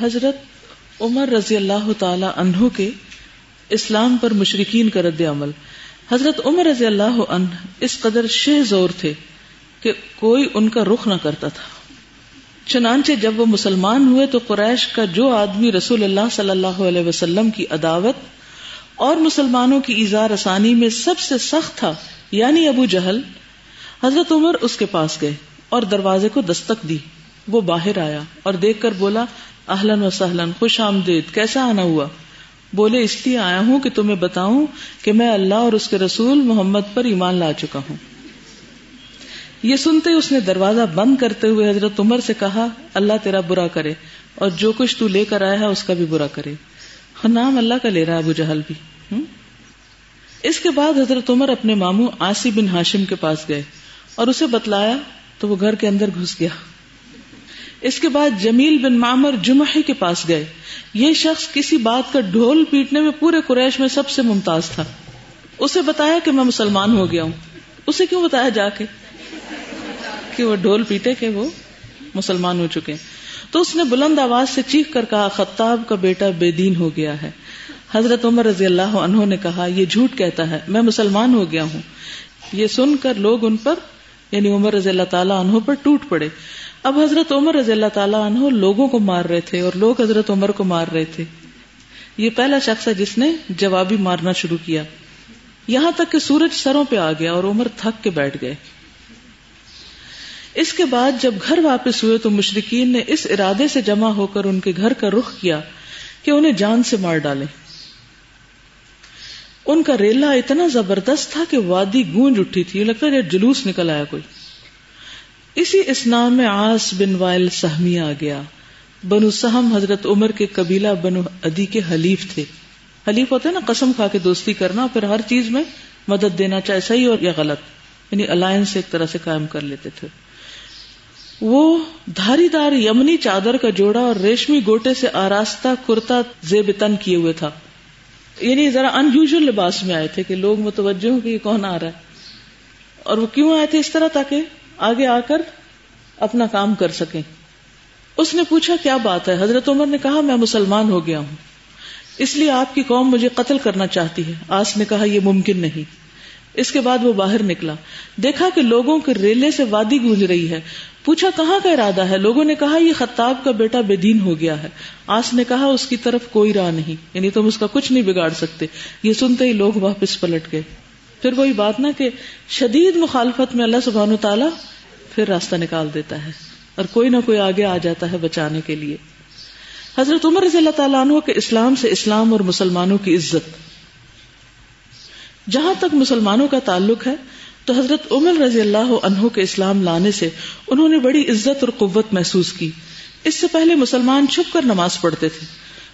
حضرت 0.00 0.36
عمر 1.00 1.28
رضی 1.28 1.56
اللہ 1.56 1.90
تعالی 1.98 2.26
عنہ 2.36 2.68
کے 2.76 2.90
اسلام 3.68 4.16
پر 4.20 4.32
مشرقین 4.32 4.88
کا 4.88 5.02
رد 5.02 5.20
عمل۔ 5.20 5.50
حضرت 6.12 6.40
عمر 6.44 6.64
رضی 6.64 6.86
اللہ 6.86 7.20
عنہ 7.28 7.46
اس 7.80 7.98
قدر 8.00 8.26
شہ 8.26 8.62
زور 8.68 8.88
تھے 8.98 9.12
کہ 9.80 9.92
کوئی 10.16 10.48
ان 10.54 10.68
کا 10.68 10.84
رخ 10.84 11.06
نہ 11.06 11.14
کرتا 11.22 11.48
تھا۔ 11.48 11.62
چنانچہ 12.66 13.12
جب 13.12 13.40
وہ 13.40 13.46
مسلمان 13.46 14.08
ہوئے 14.08 14.26
تو 14.26 14.38
قریش 14.46 14.86
کا 14.86 15.04
جو 15.04 15.28
آدمی 15.28 15.72
رسول 15.72 16.04
اللہ 16.04 16.28
صلی 16.32 16.50
اللہ 16.50 16.82
علیہ 16.88 17.04
وسلم 17.04 17.50
کی 17.50 17.66
عداوت 17.70 18.16
اور 18.94 19.16
مسلمانوں 19.16 19.80
کی 19.80 20.02
اظہار 20.02 20.30
آسانی 20.30 20.74
میں 20.74 20.88
سب 20.88 21.18
سے 21.18 21.38
سخت 21.38 21.78
تھا 21.78 21.94
یعنی 22.30 22.68
ابو 22.68 22.84
جہل، 22.84 23.20
حضرت 24.04 24.32
عمر 24.32 24.54
اس 24.54 24.76
کے 24.76 24.86
پاس 24.86 25.18
گئے 25.22 25.34
اور 25.68 25.82
دروازے 25.82 26.28
کو 26.28 26.40
دستک 26.40 26.88
دی۔ 26.88 26.98
وہ 27.48 27.60
باہر 27.60 27.98
آیا 27.98 28.20
اور 28.42 28.54
دیکھ 28.54 28.80
کر 28.80 28.92
بولا 28.92 29.24
اہلن 29.70 30.02
و 30.02 30.10
سہلن 30.10 30.50
خوش 30.58 30.80
آمدید، 30.80 31.34
کیسا 31.34 31.62
آنا 31.62 31.82
ہوا؟ 31.82 32.06
بولے، 32.72 33.02
اس 33.02 33.26
لیے 33.26 33.38
آیا 33.38 33.60
ہوں 33.60 33.80
کہ 33.80 33.90
تمہیں 33.90 34.16
بتاؤں 34.16 34.66
کہ 35.02 35.12
میں 35.12 35.30
اللہ 35.30 35.54
اور 35.54 35.72
اس 35.72 35.88
کے 35.88 35.98
رسول 35.98 36.38
محمد 36.38 36.94
پر 36.94 37.04
ایمان 37.04 37.34
لا 37.34 37.52
چکا 37.52 37.80
ہوں۔ 37.90 37.96
یہ 39.62 39.76
سنتے 39.76 40.12
اس 40.12 40.32
نے 40.32 40.40
دروازہ 40.40 40.80
بند 40.94 41.16
کرتے 41.16 41.46
ہوئے 41.46 41.70
حضرت 41.70 42.00
عمر 42.00 42.20
سے 42.26 42.32
کہا، 42.38 42.66
اللہ 42.94 43.12
تیرا 43.22 43.40
برا 43.40 43.68
کرے 43.68 43.92
اور 44.34 44.50
جو 44.56 44.72
کچھ 44.72 44.96
تو 44.96 45.08
لے 45.08 45.24
کر 45.24 45.42
آیا 45.42 45.60
ہے 45.60 45.64
اس 45.64 45.84
کا 45.84 45.94
بھی 45.94 46.04
برا 46.04 46.26
کرے۔ 46.26 46.54
نام 47.28 47.58
اللہ 47.58 47.74
کا 47.82 47.88
لے 47.88 48.04
رہا 48.04 48.16
ابو 48.16 48.32
جہل 48.32 48.60
بھی۔ 48.66 48.74
اس 50.42 50.60
کے 50.60 50.70
بعد 50.70 50.98
حضرت 50.98 51.30
عمر 51.30 51.48
اپنے 51.48 51.74
ماموں 51.74 52.08
آسی 52.18 52.50
بن 52.50 52.68
ہاشم 52.68 53.04
کے 53.04 53.14
پاس 53.14 53.38
گئے 53.48 53.62
اور 54.14 54.26
اسے 54.26 54.46
بتلایا 54.46 54.96
تو 55.38 55.48
وہ 55.48 55.56
گھر 55.60 55.74
کے 55.74 55.88
اندر 55.88 56.08
گھس 56.20 56.40
گیا۔ 56.40 56.48
اس 57.80 58.00
کے 58.00 58.08
بعد 58.08 58.30
جمیل 58.42 58.78
بن 58.78 58.98
معمر 58.98 59.30
جمحی 59.42 59.82
کے 59.82 59.92
پاس 59.92 60.28
گئے۔ 60.28 60.44
یہ 60.94 61.12
شخص 61.12 61.52
کسی 61.52 61.76
بات 61.76 62.12
کا 62.12 62.20
ڈھول 62.20 62.64
پیٹنے 62.70 63.00
میں 63.00 63.10
پورے 63.10 63.36
قریش 63.46 63.80
میں 63.80 63.88
سب 63.88 64.08
سے 64.08 64.22
ممتاز 64.22 64.70
تھا۔ 64.70 64.84
اسے 65.58 65.82
بتایا 65.82 66.18
کہ 66.24 66.32
میں 66.32 66.44
مسلمان 66.44 66.96
ہو 66.96 67.12
گیا 67.12 67.22
ہوں۔ 67.22 67.32
اسے 67.86 68.06
کیوں 68.06 68.22
بتایا 68.22 68.48
جا 68.48 68.68
کے؟ 68.68 68.84
کہ 70.36 70.44
وہ 70.44 70.56
ڈھول 70.56 70.82
پیٹے 70.82 71.14
کہ 71.14 71.28
وہ 71.28 71.50
مسلمان 72.14 72.60
ہو 72.60 72.66
چکے۔ 72.74 72.94
تو 73.50 73.60
اس 73.60 73.76
نے 73.76 73.84
بلند 73.84 74.18
آواز 74.18 74.50
سے 74.50 74.62
چیخ 74.66 74.86
کر 74.92 75.04
کہا، 75.10 75.28
خطاب 75.28 75.82
کا 75.88 75.94
بیٹا 75.94 76.30
بے 76.38 76.50
دین 76.50 76.76
ہو 76.76 76.96
گیا 76.96 77.22
ہے۔ 77.22 77.30
حضرت 77.94 78.24
عمر 78.24 78.46
رضی 78.46 78.66
اللہ 78.66 78.82
عنہ 78.82 79.24
نے 79.24 79.36
کہا، 79.36 79.66
یہ 79.66 79.84
جھوٹ 79.84 80.18
کہتا 80.18 80.50
ہے، 80.50 80.60
میں 80.68 80.82
مسلمان 80.82 81.34
ہو 81.34 81.52
گیا 81.52 81.64
ہوں۔ 81.64 81.80
یہ 82.52 82.66
سن 82.66 82.96
کر 82.96 83.14
لوگ 83.14 83.44
ان 83.44 83.56
پر 83.56 83.74
یعنی 84.30 84.48
عمر 84.48 84.74
رضی 84.74 84.88
اللہ 84.88 85.02
تعالیٰ 85.02 85.40
عنہ 85.40 85.58
پر 85.66 85.74
ٹوٹ 85.74 86.02
پڑے۔ 86.08 86.28
اب 86.82 86.98
حضرت 86.98 87.32
عمر 87.32 87.54
رضی 87.54 87.72
اللہ 87.72 87.86
تعالیٰ 87.94 88.26
عنہ 88.26 88.48
لوگوں 88.48 88.88
کو 88.88 88.98
مار 88.98 89.24
رہے 89.24 89.40
تھے 89.40 89.60
اور 89.60 89.72
لوگ 89.74 90.00
حضرت 90.00 90.30
عمر 90.30 90.50
کو 90.50 90.64
مار 90.64 90.86
رہے 90.92 91.04
تھے۔ 91.04 91.24
یہ 92.16 92.30
پہلا 92.30 92.58
شخص 92.58 92.88
ہے 92.88 92.94
جس 92.94 93.18
نے 93.18 93.32
جوابی 93.48 93.96
مارنا 93.96 94.32
شروع 94.32 94.56
کیا۔ 94.64 94.82
یہاں 95.68 95.92
تک 95.96 96.12
کہ 96.12 96.18
سورج 96.18 96.54
سروں 96.54 96.84
پہ 96.84 96.96
آ 96.96 97.12
گیا 97.12 97.32
اور 97.32 97.44
عمر 97.44 97.68
تھک 97.76 98.04
کے 98.04 98.10
بیٹھ 98.10 98.36
گئے۔ 98.40 98.54
اس 100.54 100.72
کے 100.72 100.84
بعد 100.84 101.12
جب 101.20 101.34
گھر 101.48 101.58
واپس 101.62 102.04
ہوئے 102.04 102.18
تو 102.18 102.30
مشرقین 102.30 102.88
نے 102.88 103.00
اس 103.06 103.26
ارادے 103.30 103.68
سے 103.68 103.80
جمع 103.82 104.08
ہو 104.08 104.26
کر 104.26 104.44
ان 104.44 104.60
کے 104.60 104.72
گھر 104.76 104.92
کا 104.92 105.10
رخ 105.10 105.40
کیا 105.40 105.60
کہ 106.22 106.30
انہیں 106.30 106.52
جان 106.52 106.82
سے 106.82 106.96
مار 106.96 107.18
ڈالے 107.18 107.44
ان 109.66 109.82
کا 109.82 109.98
ریلا 109.98 110.32
اتنا 110.32 110.68
زبردست 110.68 111.32
تھا 111.32 111.44
کہ 111.50 111.58
وادی 111.58 112.14
گونج 112.14 112.40
اٹھی 112.40 112.64
تھی، 112.64 112.84
لگتا 112.84 113.06
ہے 113.06 113.22
جلوس 113.22 113.66
نکل 113.66 113.90
آیا 113.90 114.04
کوئی۔ 114.04 114.22
اسی 115.60 115.82
اسلام 115.86 116.36
میں 116.36 116.46
آس 116.46 116.94
بن 116.98 117.14
وائل 117.14 117.48
سہمی 117.48 117.98
آ 117.98 118.12
گیا۔ 118.20 118.42
بنو 119.08 119.30
سہم 119.30 119.72
حضرت 119.76 120.06
عمر 120.06 120.30
کے 120.30 120.46
قبیلہ 120.46 120.88
بنو 121.02 121.22
ادی 121.42 121.66
کے 121.66 121.80
حلیف 121.90 122.34
تھے۔ 122.34 122.44
حلیف 123.08 123.32
ہوتے 123.32 123.50
نا، 123.50 123.60
قسم 123.66 123.92
کھا 123.96 124.08
کے 124.08 124.18
دوستی 124.18 124.52
کرنا، 124.52 124.86
پھر 124.92 125.02
ہر 125.02 125.20
چیز 125.26 125.50
میں 125.50 125.64
مدد 126.08 126.38
دینا 126.38 126.60
چاہے 126.60 126.80
صحیح 126.80 127.08
اور 127.08 127.18
یا 127.20 127.32
غلط۔ 127.36 127.58
یعنی 128.12 128.26
الائنس 128.28 128.76
ایک 128.76 128.90
طرح 128.90 129.06
سے 129.06 129.18
قائم 129.24 129.46
کر 129.46 129.60
لیتے 129.60 129.90
تھے۔ 129.90 130.08
وہ 131.40 131.84
دھاری 132.06 132.48
دار 132.48 132.72
یمنی 132.72 133.16
چادر 133.16 133.56
کا 133.56 133.70
جوڑا 133.70 134.00
اور 134.00 134.16
ریشمی 134.16 134.60
گوٹے 134.66 134.94
سے 134.94 135.08
آراستہ 135.12 135.68
کرتا 135.86 136.20
زیب 136.42 136.70
تن 136.78 136.96
کیے 137.00 137.16
ہوئے 137.16 137.32
تھا۔ 137.32 137.50
یعنی 138.40 138.70
ذرا 138.70 138.88
ان 138.88 139.10
یوژل 139.14 139.42
لباس 139.42 139.82
میں 139.82 139.94
آئے 139.94 140.08
تھے 140.08 140.22
کہ 140.22 140.34
لوگ 140.34 140.60
متوجہ 140.60 141.08
ہوں 141.08 141.20
کہ 141.20 141.28
یہ 141.28 141.38
کون 141.42 141.64
آ 141.64 141.78
رہا 141.78 141.86
ہے۔ 141.86 141.92
اور 143.02 143.18
وہ 143.18 143.26
کیوں 143.26 143.58
آئے 143.58 143.66
تھے 143.66 143.78
اس 143.78 143.90
طرح 143.90 144.08
تاکہ 144.08 144.42
آگے 144.80 145.06
آ 145.06 145.20
کر 145.20 145.42
اپنا 146.16 146.46
کام 146.46 146.74
کر 146.74 146.88
سکیں۔ 146.88 147.22
اس 148.16 148.34
نے 148.34 148.42
پوچھا، 148.48 148.74
کیا 148.82 148.96
بات 148.96 149.28
ہے؟ 149.28 149.36
حضرت 149.40 149.68
عمر 149.68 149.86
نے 149.86 149.98
کہا، 150.02 150.20
میں 150.20 150.36
مسلمان 150.36 150.90
ہو 150.90 151.06
گیا 151.06 151.18
ہوں۔ 151.18 151.36
اس 152.18 152.36
لیے 152.36 152.50
آپ 152.50 152.74
کی 152.74 152.82
قوم 152.82 153.10
مجھے 153.10 153.28
قتل 153.34 153.58
کرنا 153.58 153.86
چاہتی 153.86 154.26
ہے۔ 154.26 154.32
آس 154.48 154.76
نے 154.76 154.84
کہا، 154.84 155.04
یہ 155.04 155.20
ممکن 155.24 155.56
نہیں۔ 155.56 155.82
اس 156.54 156.72
کے 156.72 156.80
بعد 156.80 156.98
وہ 157.02 157.12
باہر 157.12 157.42
نکلا۔ 157.42 157.74
دیکھا 158.16 158.48
کہ 158.54 158.62
لوگوں 158.62 158.98
کے 158.98 159.14
ریلے 159.14 159.50
سے 159.50 159.64
وادی 159.64 160.02
گونج 160.02 160.24
رہی 160.24 160.50
ہے۔ 160.50 160.60
پوچھا، 161.04 161.28
کہاں 161.36 161.58
کا 161.62 161.70
ارادہ 161.70 162.00
ہے؟ 162.00 162.18
لوگوں 162.18 162.44
نے 162.44 162.54
کہا، 162.54 162.76
یہ 162.76 162.92
خطاب 162.92 163.44
کا 163.44 163.50
بیٹا 163.50 163.80
بے 163.80 163.96
دین 163.96 164.20
ہو 164.20 164.40
گیا 164.40 164.62
ہے۔ 164.62 164.68
آس 165.06 165.34
نے 165.34 165.44
کہا، 165.48 165.66
اس 165.66 165.86
کی 165.86 165.96
طرف 165.96 166.20
کوئی 166.30 166.52
راہ 166.52 166.70
نہیں۔ 166.70 166.94
یعنی 167.14 167.30
تم 167.30 167.46
اس 167.46 167.58
کا 167.58 167.66
کچھ 167.72 167.92
نہیں 167.92 168.02
بگاڑ 168.02 168.30
سکتے۔ 168.30 168.66
یہ 169.02 169.12
سنتے 169.12 169.44
ہی 169.44 169.52
لوگ 169.52 169.72
واپس 169.76 170.20
پلٹ 170.20 170.52
گئے۔ 170.52 170.62
پھر 171.22 171.32
وہی 171.32 171.52
بات 171.52 171.80
نا 171.80 171.90
کہ 171.90 172.10
شدید 172.48 172.96
مخالفت 172.96 173.54
میں 173.54 173.64
اللہ 173.64 173.76
سبحانہ 173.84 174.16
تعالیٰ 174.20 174.48
پھر 175.14 175.28
راستہ 175.28 175.56
نکال 175.56 175.88
دیتا 175.94 176.24
ہے 176.24 176.30
اور 176.74 176.84
کوئی 176.84 177.08
نہ 177.08 177.16
کوئی 177.26 177.38
آگے 177.38 177.64
آ 177.64 177.76
جاتا 177.76 178.12
ہے 178.12 178.16
بچانے 178.16 178.60
کے 178.66 178.76
لیے۔ 178.76 178.96
حضرت 179.98 180.26
عمر 180.26 180.42
رضی 180.42 180.58
اللہ 180.58 180.70
تعالیٰ 180.70 181.00
عنہ 181.00 181.20
کے 181.20 181.32
اسلام 181.32 181.74
سے 181.74 181.88
اسلام 181.90 182.32
اور 182.32 182.40
مسلمانوں 182.40 182.98
کی 182.98 183.16
عزت۔ 183.16 183.50
جہاں 185.50 185.74
تک 185.78 185.94
مسلمانوں 185.94 186.48
کا 186.48 186.58
تعلق 186.58 187.06
ہے، 187.06 187.14
تو 187.64 187.72
حضرت 187.72 188.12
عمر 188.12 188.40
رضی 188.40 188.60
اللہ 188.60 188.92
عنہ 189.02 189.28
کے 189.28 189.42
اسلام 189.42 189.82
لانے 189.82 190.10
سے 190.10 190.28
انہوں 190.66 190.88
نے 190.88 190.98
بڑی 190.98 191.30
عزت 191.30 191.64
اور 191.64 191.68
قوت 191.68 192.06
محسوس 192.12 192.52
کی۔ 192.52 192.70
اس 193.24 193.34
سے 193.34 193.46
پہلے 193.46 193.74
مسلمان 193.74 194.26
چھپ 194.28 194.52
کر 194.52 194.64
نماز 194.64 195.00
پڑھتے 195.00 195.28
تھے۔ 195.28 195.46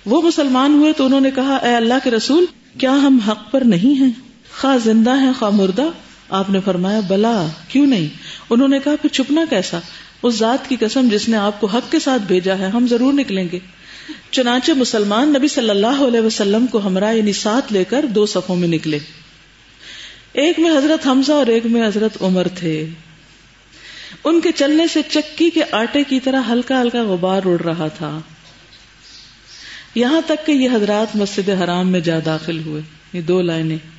وہ 0.06 0.22
مسلمان 0.22 0.74
ہوئے 0.74 0.92
تو 0.92 1.06
انہوں 1.06 1.20
نے 1.20 1.30
کہا، 1.30 1.56
اے 1.56 1.76
اللہ 1.76 1.94
کے 2.04 2.10
رسول، 2.10 2.46
کیا 2.78 2.92
ہم 2.92 3.18
حق 3.18 3.50
پر 3.50 3.60
نہیں 3.60 4.00
ہیں؟ 4.00 4.25
خواہ 4.60 4.76
زندہ 4.84 5.18
ہیں، 5.20 5.32
خواہ 5.38 5.50
مردہ۔ 5.50 5.86
آپ 6.28 6.50
نے 6.50 6.60
فرمایا، 6.64 7.00
بلا، 7.00 7.46
کیوں 7.68 7.86
نہیں؟ 7.86 8.08
انہوں 8.50 8.68
نے 8.68 8.78
کہا، 8.78 8.92
پھر 9.02 9.08
چھپنا 9.10 9.44
کیسا؟ 9.50 9.78
اس 10.22 10.34
ذات 10.34 10.68
کی 10.68 10.76
قسم 10.80 11.08
جس 11.10 11.28
نے 11.28 11.36
آپ 11.36 11.60
کو 11.60 11.66
حق 11.66 11.92
کے 11.92 11.98
ساتھ 11.98 12.22
بھیجا 12.22 12.58
ہے، 12.58 12.66
ہم 12.66 12.86
ضرور 12.86 13.12
نکلیں 13.12 13.48
گے۔ 13.52 13.58
چنانچہ 14.30 14.72
مسلمان 14.72 15.28
نبی 15.28 15.48
صلی 15.48 15.70
اللہ 15.70 16.06
علیہ 16.08 16.20
وسلم 16.20 16.66
کو 16.66 16.78
ہمراہ 16.78 17.14
یعنی 17.14 17.32
ساتھ 17.32 17.72
لے 17.72 17.84
کر 17.84 18.06
دو 18.06 18.26
صفوں 18.26 18.56
میں 18.56 18.68
نکلے۔ 18.68 18.98
ایک 20.32 20.58
میں 20.58 20.70
حضرت 20.70 21.06
حمزہ 21.06 21.32
اور 21.32 21.46
ایک 21.46 21.66
میں 21.66 21.88
حضرت 21.88 22.22
عمر 22.22 22.48
تھے۔ 22.48 22.86
ان 24.24 24.40
کے 24.40 24.52
چلنے 24.52 24.86
سے 24.86 25.00
چکی 25.10 25.50
کے 25.50 25.60
آٹے 25.70 26.02
کی 26.04 26.20
طرح 26.20 26.42
ہلکا 26.48 26.82
ہلکا 26.82 27.02
غبار 27.02 27.42
اڑ 27.44 27.60
رہا 27.60 27.88
تھا۔ 27.88 28.18
یہاں 29.94 30.20
تک 30.26 30.46
کہ 30.46 30.52
یہ 30.52 30.68
حضرات 30.72 31.16
مسجد 31.16 31.48
حرام 31.48 31.88
میں 31.88 32.00
جا 32.00 32.18
داخل 32.26 32.58
ہوئے۔ 32.66 32.82
یہ 33.12 33.20
دو 33.20 33.42
لائنیں۔ 33.42 33.95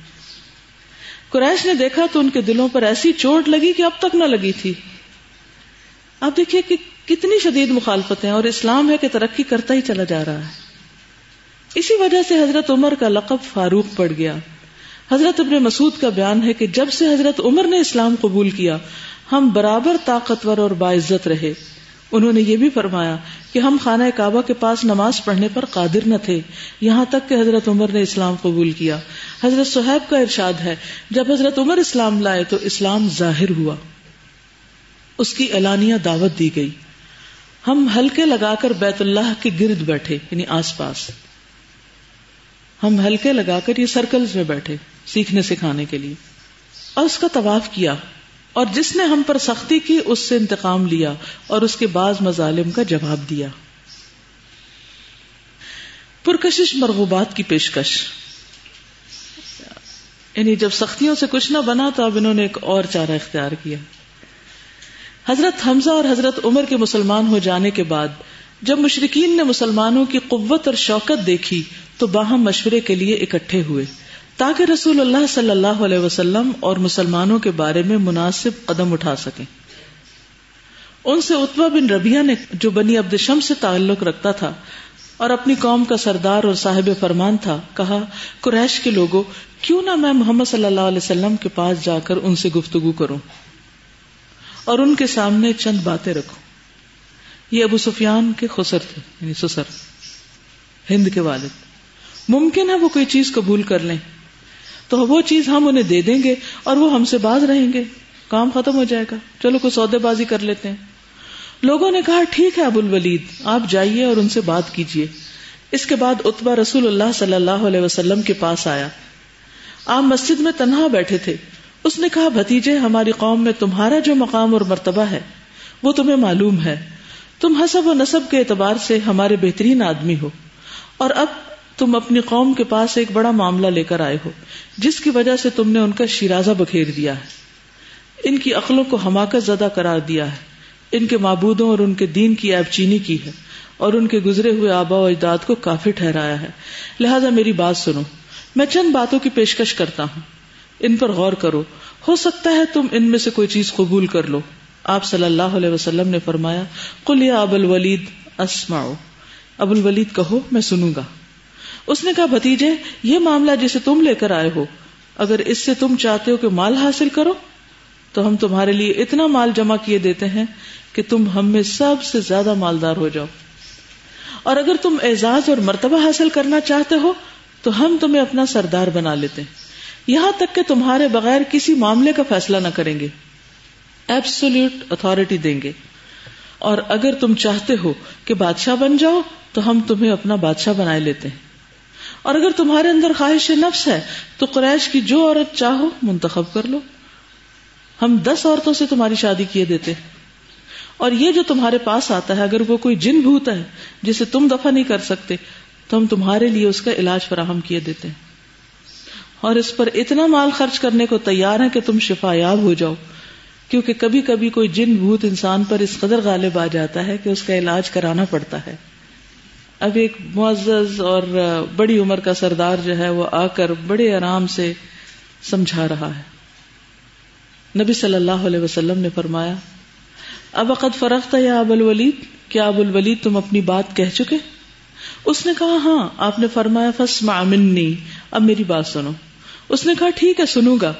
قریش 1.30 1.66
نے 1.66 1.74
دیکھا 1.74 2.06
تو 2.12 2.20
ان 2.20 2.30
کے 2.30 2.40
دلوں 2.40 2.68
پر 2.72 2.82
ایسی 2.82 3.12
چوٹ 3.12 3.48
لگی 3.48 3.72
کہ 3.72 3.82
اب 3.82 3.90
تک 3.98 4.14
نہ 4.14 4.24
لگی 4.24 4.52
تھی۔ 4.52 4.74
اب 6.20 6.32
دیکھیے 6.36 6.62
کہ 6.62 6.76
کتنی 7.04 7.38
شدید 7.42 7.70
مخالفتیں 7.70 8.30
اور 8.30 8.44
اسلام 8.44 8.90
ہے 8.90 8.96
کہ 8.96 9.08
ترقی 9.12 9.42
کرتا 9.42 9.74
ہی 9.74 9.80
چلا 9.80 10.04
جا 10.04 10.24
رہا 10.24 10.38
ہے۔ 10.38 10.52
اسی 11.74 11.94
وجہ 11.94 12.22
سے 12.28 12.34
حضرت 12.34 12.70
عمر 12.70 12.94
کا 12.98 13.08
لقب 13.08 13.36
فاروق 13.52 13.86
پڑ 13.96 14.08
گیا۔ 14.18 14.34
حضرت 15.12 15.40
ابن 15.40 15.54
مسعود 15.54 15.92
کا 16.00 16.08
بیان 16.08 16.42
ہے 16.42 16.52
کہ 16.52 16.66
جب 16.66 16.90
سے 16.90 17.06
حضرت 17.06 17.40
عمر 17.40 17.66
نے 17.66 17.78
اسلام 17.78 18.14
قبول 18.20 18.50
کیا، 18.50 18.78
ہم 19.32 19.50
برابر 19.52 19.96
طاقتور 20.04 20.58
اور 20.58 20.70
باعزت 20.70 21.28
رہے۔ 21.28 21.54
انہوں 22.12 22.32
نے 22.32 22.40
یہ 22.40 22.56
بھی 22.56 22.70
فرمایا 22.70 23.16
کہ 23.52 23.58
ہم 23.58 23.76
خانہ 23.84 24.02
کعبہ 24.14 24.42
کے 24.42 24.54
پاس 24.54 24.84
نماز 24.84 25.24
پڑھنے 25.24 25.48
پر 25.54 25.64
قادر 25.64 25.98
نہ 26.06 26.14
تھے، 26.24 26.40
یہاں 26.80 27.04
تک 27.04 27.28
کہ 27.28 27.34
حضرت 27.34 27.68
عمر 27.68 27.88
نے 27.88 28.02
اسلام 28.02 28.34
قبول 28.42 28.70
کیا۔ 28.70 28.98
حضرت 29.44 29.66
صہیب 29.66 30.10
کا 30.10 30.18
ارشاد 30.18 30.52
ہے، 30.52 30.76
جب 31.10 31.32
حضرت 31.32 31.58
عمر 31.58 31.76
اسلام 31.76 32.22
لائے 32.22 32.44
تو 32.44 32.56
اسلام 32.56 33.08
ظاہر 33.18 33.50
ہوا۔ 33.50 33.76
اس 35.18 35.34
کی 35.34 35.52
اعلانیہ 35.52 35.94
دعوت 36.04 36.38
دی 36.38 36.56
گئی۔ 36.56 36.70
ہم 37.66 37.88
ہلکے 37.96 38.26
لگا 38.26 38.54
کر 38.60 38.70
بیت 38.70 39.00
اللہ 39.00 39.32
کے 39.40 39.50
گرد 39.60 39.82
بیٹھے 39.82 40.14
یعنی 40.14 40.42
آس 40.48 40.76
پاس۔ 40.76 41.10
ہم 42.82 43.00
ہلکے 43.00 43.32
لگا 43.32 43.60
کر 43.60 43.76
یہ 43.76 43.86
سرکلز 43.86 44.36
میں 44.36 44.44
بیٹھے، 44.44 44.76
سیکھنے 45.06 45.42
سکھانے 45.42 45.84
کے 45.84 45.98
لیے۔ 45.98 46.14
اور 46.94 47.04
اس 47.04 47.18
کا 47.18 47.26
طواف 47.32 47.68
کیا۔ 47.72 47.94
اور 48.58 48.66
جس 48.74 48.96
نے 48.96 49.04
ہم 49.04 49.22
پر 49.26 49.38
سختی 49.38 49.78
کی، 49.78 49.98
اس 50.04 50.28
سے 50.28 50.36
انتقام 50.36 50.86
لیا 50.86 51.14
اور 51.46 51.62
اس 51.62 51.76
کے 51.76 51.86
بعض 51.86 52.14
مظالم 52.20 52.70
کا 52.70 52.82
جواب 52.82 53.30
دیا۔ 53.30 53.48
پرکشش 56.24 56.74
مرغوبات 56.74 57.36
کی 57.36 57.42
پیشکش۔ 57.42 57.98
یعنی 60.34 60.56
جب 60.56 60.68
سختیوں 60.72 61.14
سے 61.14 61.26
کچھ 61.30 61.52
نہ 61.52 61.58
بنا 61.58 61.90
تو 61.96 62.04
اب 62.04 62.16
انہوں 62.16 62.34
نے 62.34 62.42
ایک 62.42 62.58
اور 62.60 62.84
چارہ 62.84 63.10
اختیار 63.10 63.52
کیا۔ 63.62 63.78
حضرت 65.28 65.66
حمزہ 65.66 65.90
اور 65.90 66.04
حضرت 66.04 66.40
عمر 66.44 66.64
کے 66.68 66.76
مسلمان 66.76 67.26
ہو 67.26 67.38
جانے 67.38 67.70
کے 67.70 67.82
بعد، 67.82 68.08
جب 68.62 68.78
مشرقین 68.78 69.36
نے 69.36 69.42
مسلمانوں 69.42 70.04
کی 70.04 70.18
قوت 70.18 70.68
اور 70.68 70.74
شوکت 70.74 71.26
دیکھی، 71.26 71.62
تو 71.98 72.06
باہم 72.06 72.42
مشورے 72.42 72.80
کے 72.80 72.94
لیے 72.94 73.14
اکٹھے 73.14 73.62
ہوئے۔ 73.62 73.84
تاکہ 74.38 74.62
رسول 74.62 75.00
اللہ 75.00 75.26
صلی 75.28 75.50
اللہ 75.50 75.66
علیہ 75.66 75.98
وسلم 75.98 76.52
اور 76.60 76.76
مسلمانوں 76.76 77.38
کے 77.38 77.50
بارے 77.50 77.82
میں 77.82 77.96
مناسب 77.96 78.50
قدم 78.64 78.92
اٹھا 78.92 79.16
سکیں۔ 79.16 79.44
ان 81.04 81.20
سے 81.20 81.34
اتبا 81.34 81.68
بن 81.68 81.90
ربیہ 81.90 82.22
نے 82.22 82.34
جو 82.52 82.70
بنی 82.70 82.96
عبد 82.96 83.14
شم 83.16 83.40
سے 83.40 83.54
تعلق 83.60 84.02
رکھتا 84.02 84.30
تھا 84.30 84.54
اور 85.16 85.30
اپنی 85.30 85.54
قوم 85.54 85.84
کا 85.84 85.96
سردار 85.96 86.44
اور 86.44 86.54
صاحب 86.54 86.90
فرمان 87.00 87.36
تھا، 87.36 87.60
کہا، 87.76 87.98
قریش 88.40 88.80
کے 88.80 88.90
لوگوں، 88.90 89.22
کیوں 89.60 89.82
نہ 89.82 89.96
میں 89.96 90.12
محمد 90.12 90.44
صلی 90.44 90.64
اللہ 90.64 90.80
علیہ 90.80 90.98
وسلم 90.98 91.36
کے 91.36 91.48
پاس 91.48 91.84
جا 91.84 91.98
کر 91.98 92.16
ان 92.16 92.36
سے 92.36 92.48
گفتگو 92.48 92.92
کروں؟ 92.92 93.18
اور 94.64 94.78
ان 94.78 94.94
کے 94.94 95.06
سامنے 95.06 95.52
چند 95.52 95.78
باتیں 95.82 96.14
رکھوں۔ 96.14 96.38
یہ 97.50 97.64
ابو 97.64 97.78
سفیان 97.78 98.32
کے 98.36 98.46
خسر 98.56 98.78
تھے 98.78 99.02
یعنی 99.20 99.34
سسر، 99.34 99.62
ہند 100.90 101.08
کے 101.14 101.20
والد۔ 101.20 101.48
ممکن 102.28 102.70
ہے 102.70 102.74
وہ 102.74 102.88
کوئی 102.88 103.04
چیز 103.04 103.32
قبول 103.34 103.62
کر 103.62 103.78
لیں۔ 103.78 103.96
تو 104.88 105.06
وہ 105.06 105.20
چیز 105.20 105.48
ہم 105.48 105.68
انہیں 105.68 105.82
دے 105.82 106.02
دیں 106.02 106.22
گے 106.22 106.34
اور 106.62 106.76
وہ 106.76 106.94
ہم 106.94 107.04
سے 107.04 107.18
باز 107.18 107.44
رہیں 107.44 107.72
گے۔ 107.72 107.84
کام 108.28 108.50
ختم 108.54 108.76
ہو 108.76 108.84
جائے 108.84 109.04
گا۔ 109.10 109.16
چلو 109.42 109.58
کوئی 109.58 109.70
سودے 109.70 109.98
بازی 109.98 110.24
کر 110.24 110.38
لیتے 110.38 110.68
ہیں۔ 110.68 110.76
لوگوں 111.62 111.90
نے 111.90 112.00
کہا، 112.06 112.22
ٹھیک 112.30 112.58
ہے 112.58 112.64
ابو 112.64 112.80
الولید، 112.80 113.22
آپ 113.44 113.60
جائیے 113.68 114.04
اور 114.04 114.16
ان 114.16 114.28
سے 114.28 114.40
بات 114.40 114.74
کیجیے۔ 114.74 115.06
اس 115.72 115.86
کے 115.86 115.96
بعد 115.96 116.14
اتبا 116.24 116.56
رسول 116.56 116.86
اللہ 116.86 117.12
صلی 117.14 117.34
اللہ 117.34 117.50
علیہ 117.50 117.80
وسلم 117.80 118.22
کے 118.22 118.32
پاس 118.32 118.66
آیا۔ 118.66 118.88
آپ 119.86 120.02
مسجد 120.02 120.40
میں 120.40 120.52
تنہا 120.56 120.86
بیٹھے 120.86 121.18
تھے۔ 121.18 121.36
اس 121.84 121.98
نے 121.98 122.08
کہا، 122.12 122.28
بھتیجے، 122.28 122.78
ہماری 122.78 123.10
قوم 123.10 123.44
میں 123.44 123.52
تمہارا 123.58 123.98
جو 123.98 124.14
مقام 124.14 124.52
اور 124.52 124.60
مرتبہ 124.60 125.02
ہے، 125.02 125.20
وہ 125.82 125.92
تمہیں 125.92 126.16
معلوم 126.16 126.60
ہے۔ 126.60 126.90
تم 127.40 127.56
حسب 127.56 127.86
و 127.86 127.92
نصب 127.92 128.20
کے 128.30 128.38
اعتبار 128.38 128.74
سے 128.86 128.98
ہمارے 128.98 129.36
بہترین 129.36 129.82
آدمی 129.82 130.16
ہو۔ 130.22 130.30
اور 130.96 131.10
اب 131.10 131.26
تم 131.78 131.94
اپنی 131.94 132.20
قوم 132.20 132.52
کے 132.52 132.64
پاس 132.64 132.98
ایک 132.98 133.08
بڑا 133.12 133.30
معاملہ 133.30 133.66
لے 133.66 133.84
کر 133.84 134.00
آئے 134.00 134.18
ہو، 134.24 134.30
جس 134.78 135.00
کی 135.00 135.10
وجہ 135.10 135.36
سے 135.36 135.50
تم 135.50 135.70
نے 135.70 135.78
ان 135.78 135.92
کا 135.92 136.06
شیرازہ 136.06 136.50
بکھیر 136.50 136.86
دیا 136.96 137.16
ہے۔ 137.16 137.38
ان 138.24 138.38
کی 138.38 138.54
عقلوں 138.54 138.84
کو 138.84 138.96
حماقت 138.96 139.46
زدہ 139.46 139.68
قرار 139.74 139.98
دیا 139.98 140.32
ہے۔ 140.32 140.36
ان 140.92 141.06
کے 141.06 141.16
معبودوں 141.16 141.70
اور 141.70 141.78
ان 141.78 141.94
کے 141.94 142.06
دین 142.06 142.34
کی 142.34 142.56
ایب 142.56 142.72
چینی 142.72 142.98
کی 142.98 143.18
ہے 143.26 143.30
اور 143.76 143.92
ان 143.92 144.06
کے 144.06 144.18
گزرے 144.18 144.50
ہوئے 144.50 144.72
آبا 144.72 144.96
و 144.96 145.04
اجداد 145.04 145.38
کو 145.46 145.54
کافی 145.54 145.90
ٹھہرایا 145.90 146.40
ہے۔ 146.40 146.48
لہذا 147.00 147.28
میری 147.28 147.52
بات 147.52 147.76
سنو، 147.76 148.02
میں 148.56 148.66
چند 148.66 148.92
باتوں 148.92 149.18
کی 149.18 149.30
پیشکش 149.30 149.74
کرتا 149.74 150.02
ہوں۔ 150.02 150.20
ان 150.80 150.96
پر 150.96 151.12
غور 151.12 151.32
کرو، 151.32 151.62
ہو 152.08 152.16
سکتا 152.16 152.50
ہے 152.50 152.62
تم 152.72 152.86
ان 152.92 153.02
میں 153.02 153.18
سے 153.18 153.30
کوئی 153.30 153.48
چیز 153.48 153.72
قبول 153.72 154.06
کر 154.06 154.26
لو۔ 154.26 154.40
آپ 154.84 155.04
صلی 155.04 155.24
اللہ 155.24 155.42
علیہ 155.42 155.68
وسلم 155.68 156.08
نے 156.08 156.18
فرمایا 156.24 156.64
کل 157.04 157.22
یا 157.22 157.40
اب 157.40 157.54
الولید 157.54 158.04
اسماؤ 158.38 158.94
ابو 159.58 159.72
الولید 159.72 160.16
کہو، 160.16 160.40
میں 160.52 160.60
سنوں 160.60 160.92
گا۔ 160.96 161.02
اس 161.86 162.04
نے 162.04 162.10
کہا، 162.16 162.26
بھتیجے، 162.26 162.70
یہ 163.02 163.18
معاملہ 163.18 163.56
جسے 163.56 163.78
تم 163.78 164.00
لے 164.00 164.14
کر 164.14 164.30
آئے 164.30 164.50
ہو، 164.56 164.64
اگر 165.16 165.38
اس 165.38 165.58
سے 165.58 165.74
تم 165.74 165.96
چاہتے 165.96 166.30
ہو 166.30 166.36
کہ 166.36 166.48
مال 166.48 166.76
حاصل 166.76 167.08
کرو، 167.08 167.32
تو 168.12 168.28
ہم 168.28 168.36
تمہارے 168.36 168.72
لیے 168.72 168.90
اتنا 168.90 169.26
مال 169.26 169.50
جمع 169.56 169.76
کیے 169.84 169.98
دیتے 169.98 170.28
ہیں 170.28 170.44
کہ 170.92 171.02
تم 171.08 171.28
ہم 171.30 171.46
میں 171.46 171.62
سب 171.62 171.94
سے 172.02 172.20
زیادہ 172.20 172.54
مالدار 172.54 172.96
ہو 172.96 173.08
جاؤ۔ 173.08 173.26
اور 174.42 174.56
اگر 174.56 174.76
تم 174.82 174.96
اعزاز 175.02 175.48
اور 175.48 175.56
مرتبہ 175.56 176.06
حاصل 176.06 176.28
کرنا 176.28 176.60
چاہتے 176.60 176.94
ہو، 176.94 177.12
تو 177.62 177.84
ہم 177.84 177.96
تمہیں 178.00 178.22
اپنا 178.22 178.46
سردار 178.46 178.86
بنا 178.86 179.14
لیتے۔ 179.14 179.42
ہیں 179.42 179.54
یہاں 180.06 180.32
تک 180.36 180.54
کہ 180.54 180.62
تمہارے 180.62 181.08
بغیر 181.08 181.40
کسی 181.50 181.74
معاملے 181.74 182.12
کا 182.12 182.22
فیصلہ 182.28 182.56
نہ 182.56 182.68
کریں 182.74 183.00
گے۔ 183.00 183.08
ایبسولوٹ 184.08 184.92
اتارٹی 184.92 185.36
دیں 185.36 185.62
گے۔ 185.62 185.72
اور 186.58 186.78
اگر 186.88 187.14
تم 187.14 187.34
چاہتے 187.34 187.74
ہو 187.84 187.92
کہ 188.24 188.34
بادشاہ 188.34 188.76
بن 188.76 188.96
جاؤ، 188.96 189.20
تو 189.52 189.70
ہم 189.70 189.80
تمہیں 189.86 190.10
اپنا 190.10 190.34
بادشاہ 190.34 190.72
بنائے 190.72 191.00
لیتے۔ 191.00 191.28
ہیں 191.28 191.47
اور 192.28 192.36
اگر 192.36 192.50
تمہارے 192.56 192.88
اندر 192.88 193.10
خواہش 193.18 193.50
نفس 193.50 193.88
ہے، 193.88 194.00
تو 194.38 194.46
قریش 194.46 194.88
کی 194.88 195.00
جو 195.00 195.26
عورت 195.26 195.56
چاہو 195.56 195.88
منتخب 196.02 196.42
کر 196.52 196.66
لو۔ 196.66 196.80
ہم 198.02 198.16
دس 198.24 198.46
عورتوں 198.46 198.72
سے 198.72 198.86
تمہاری 198.86 199.14
شادی 199.14 199.44
کیے 199.52 199.64
دیتے 199.64 199.92
اور 200.96 201.12
یہ 201.12 201.32
جو 201.32 201.42
تمہارے 201.46 201.78
پاس 201.78 202.10
آتا 202.10 202.36
ہے، 202.36 202.42
اگر 202.42 202.60
وہ 202.68 202.76
کوئی 202.76 202.96
جن 202.96 203.20
بھوت 203.20 203.48
ہے، 203.48 203.62
جسے 204.02 204.24
تم 204.24 204.48
دفع 204.50 204.70
نہیں 204.70 204.84
کر 204.84 204.98
سکتے، 204.98 205.36
تو 205.88 205.96
ہم 205.96 206.06
تمہارے 206.06 206.48
لیے 206.48 206.66
اس 206.66 206.82
کا 206.82 206.92
علاج 206.92 207.20
فراہم 207.28 207.60
کیے 207.60 207.80
دیتے 207.80 208.08
ہیں۔ 208.08 208.14
اور 209.40 209.56
اس 209.56 209.76
پر 209.76 209.88
اتنا 209.94 210.26
مال 210.26 210.50
خرچ 210.54 210.80
کرنے 210.80 211.06
کو 211.06 211.18
تیار 211.18 211.60
ہے 211.60 211.68
کہ 211.72 211.80
تم 211.80 211.98
شفا 211.98 212.34
یاب 212.34 212.58
ہو 212.58 212.74
جاؤ۔ 212.74 212.94
کیونکہ 213.68 213.92
کبھی 213.92 214.22
کبھی 214.22 214.50
کوئی 214.50 214.68
جن 214.68 214.94
بھوت 214.94 215.24
انسان 215.24 215.64
پر 215.64 215.78
اس 215.78 215.96
قدر 216.00 216.20
غالب 216.24 216.58
آ 216.58 216.66
جاتا 216.66 217.06
ہے 217.06 217.18
کہ 217.18 217.28
اس 217.28 217.42
کا 217.42 217.58
علاج 217.58 217.90
کرانا 217.90 218.24
پڑتا 218.30 218.66
ہے۔ 218.66 218.76
اب 219.80 219.90
ایک 219.94 220.16
معزز 220.34 221.00
اور 221.00 221.22
بڑی 221.76 221.98
عمر 221.98 222.20
کا 222.20 222.34
سردار 222.34 222.76
جو 222.84 222.98
ہے 222.98 223.10
وہ 223.10 223.26
آ 223.32 223.46
کر 223.46 223.70
بڑے 223.86 224.14
آرام 224.14 224.46
سے 224.46 224.72
سمجھا 225.42 225.88
رہا 225.88 226.16
ہے۔ 226.16 226.22
نبی 227.82 227.92
صلی 227.92 228.14
اللہ 228.14 228.32
علیہ 228.32 228.58
وسلم 228.58 228.98
نے 228.98 229.08
فرمایا، 229.14 229.54
اب 230.52 230.72
عقد 230.72 230.98
فرخت 230.98 231.34
یا 231.40 231.60
اب 231.60 231.72
الولید؟ 231.72 232.14
کیا 232.48 232.66
اب 232.66 232.78
الولید 232.78 233.18
تم 233.22 233.36
اپنی 233.36 233.60
بات 233.60 233.96
کہہ 233.96 234.10
چکے؟ 234.14 234.36
اس 235.24 235.46
نے 235.46 235.52
کہا 235.58 235.76
ہاں 235.84 236.08
آپ 236.16 236.38
نے 236.38 236.46
فرمایا 236.54 236.90
فس 236.96 237.22
منی۔ 237.22 237.94
اب 238.30 238.42
میری 238.42 238.64
بات 238.64 238.86
سنو۔ 238.86 239.10
اس 239.68 239.86
نے 239.86 239.92
کہا، 239.98 240.08
ٹھیک 240.10 240.40
ہے، 240.40 240.46
سنوں 240.46 240.76
گا۔ 240.82 240.92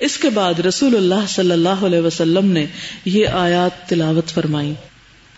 اس 0.00 0.18
کے 0.18 0.30
بعد 0.30 0.60
رسول 0.60 0.96
اللہ 0.96 1.26
صلی 1.28 1.50
اللہ 1.50 1.68
علیہ 1.68 2.00
وسلم 2.00 2.52
نے 2.52 2.66
یہ 3.04 3.26
آیات 3.26 3.88
تلاوت 3.88 4.28
فرمائی۔ 4.28 4.74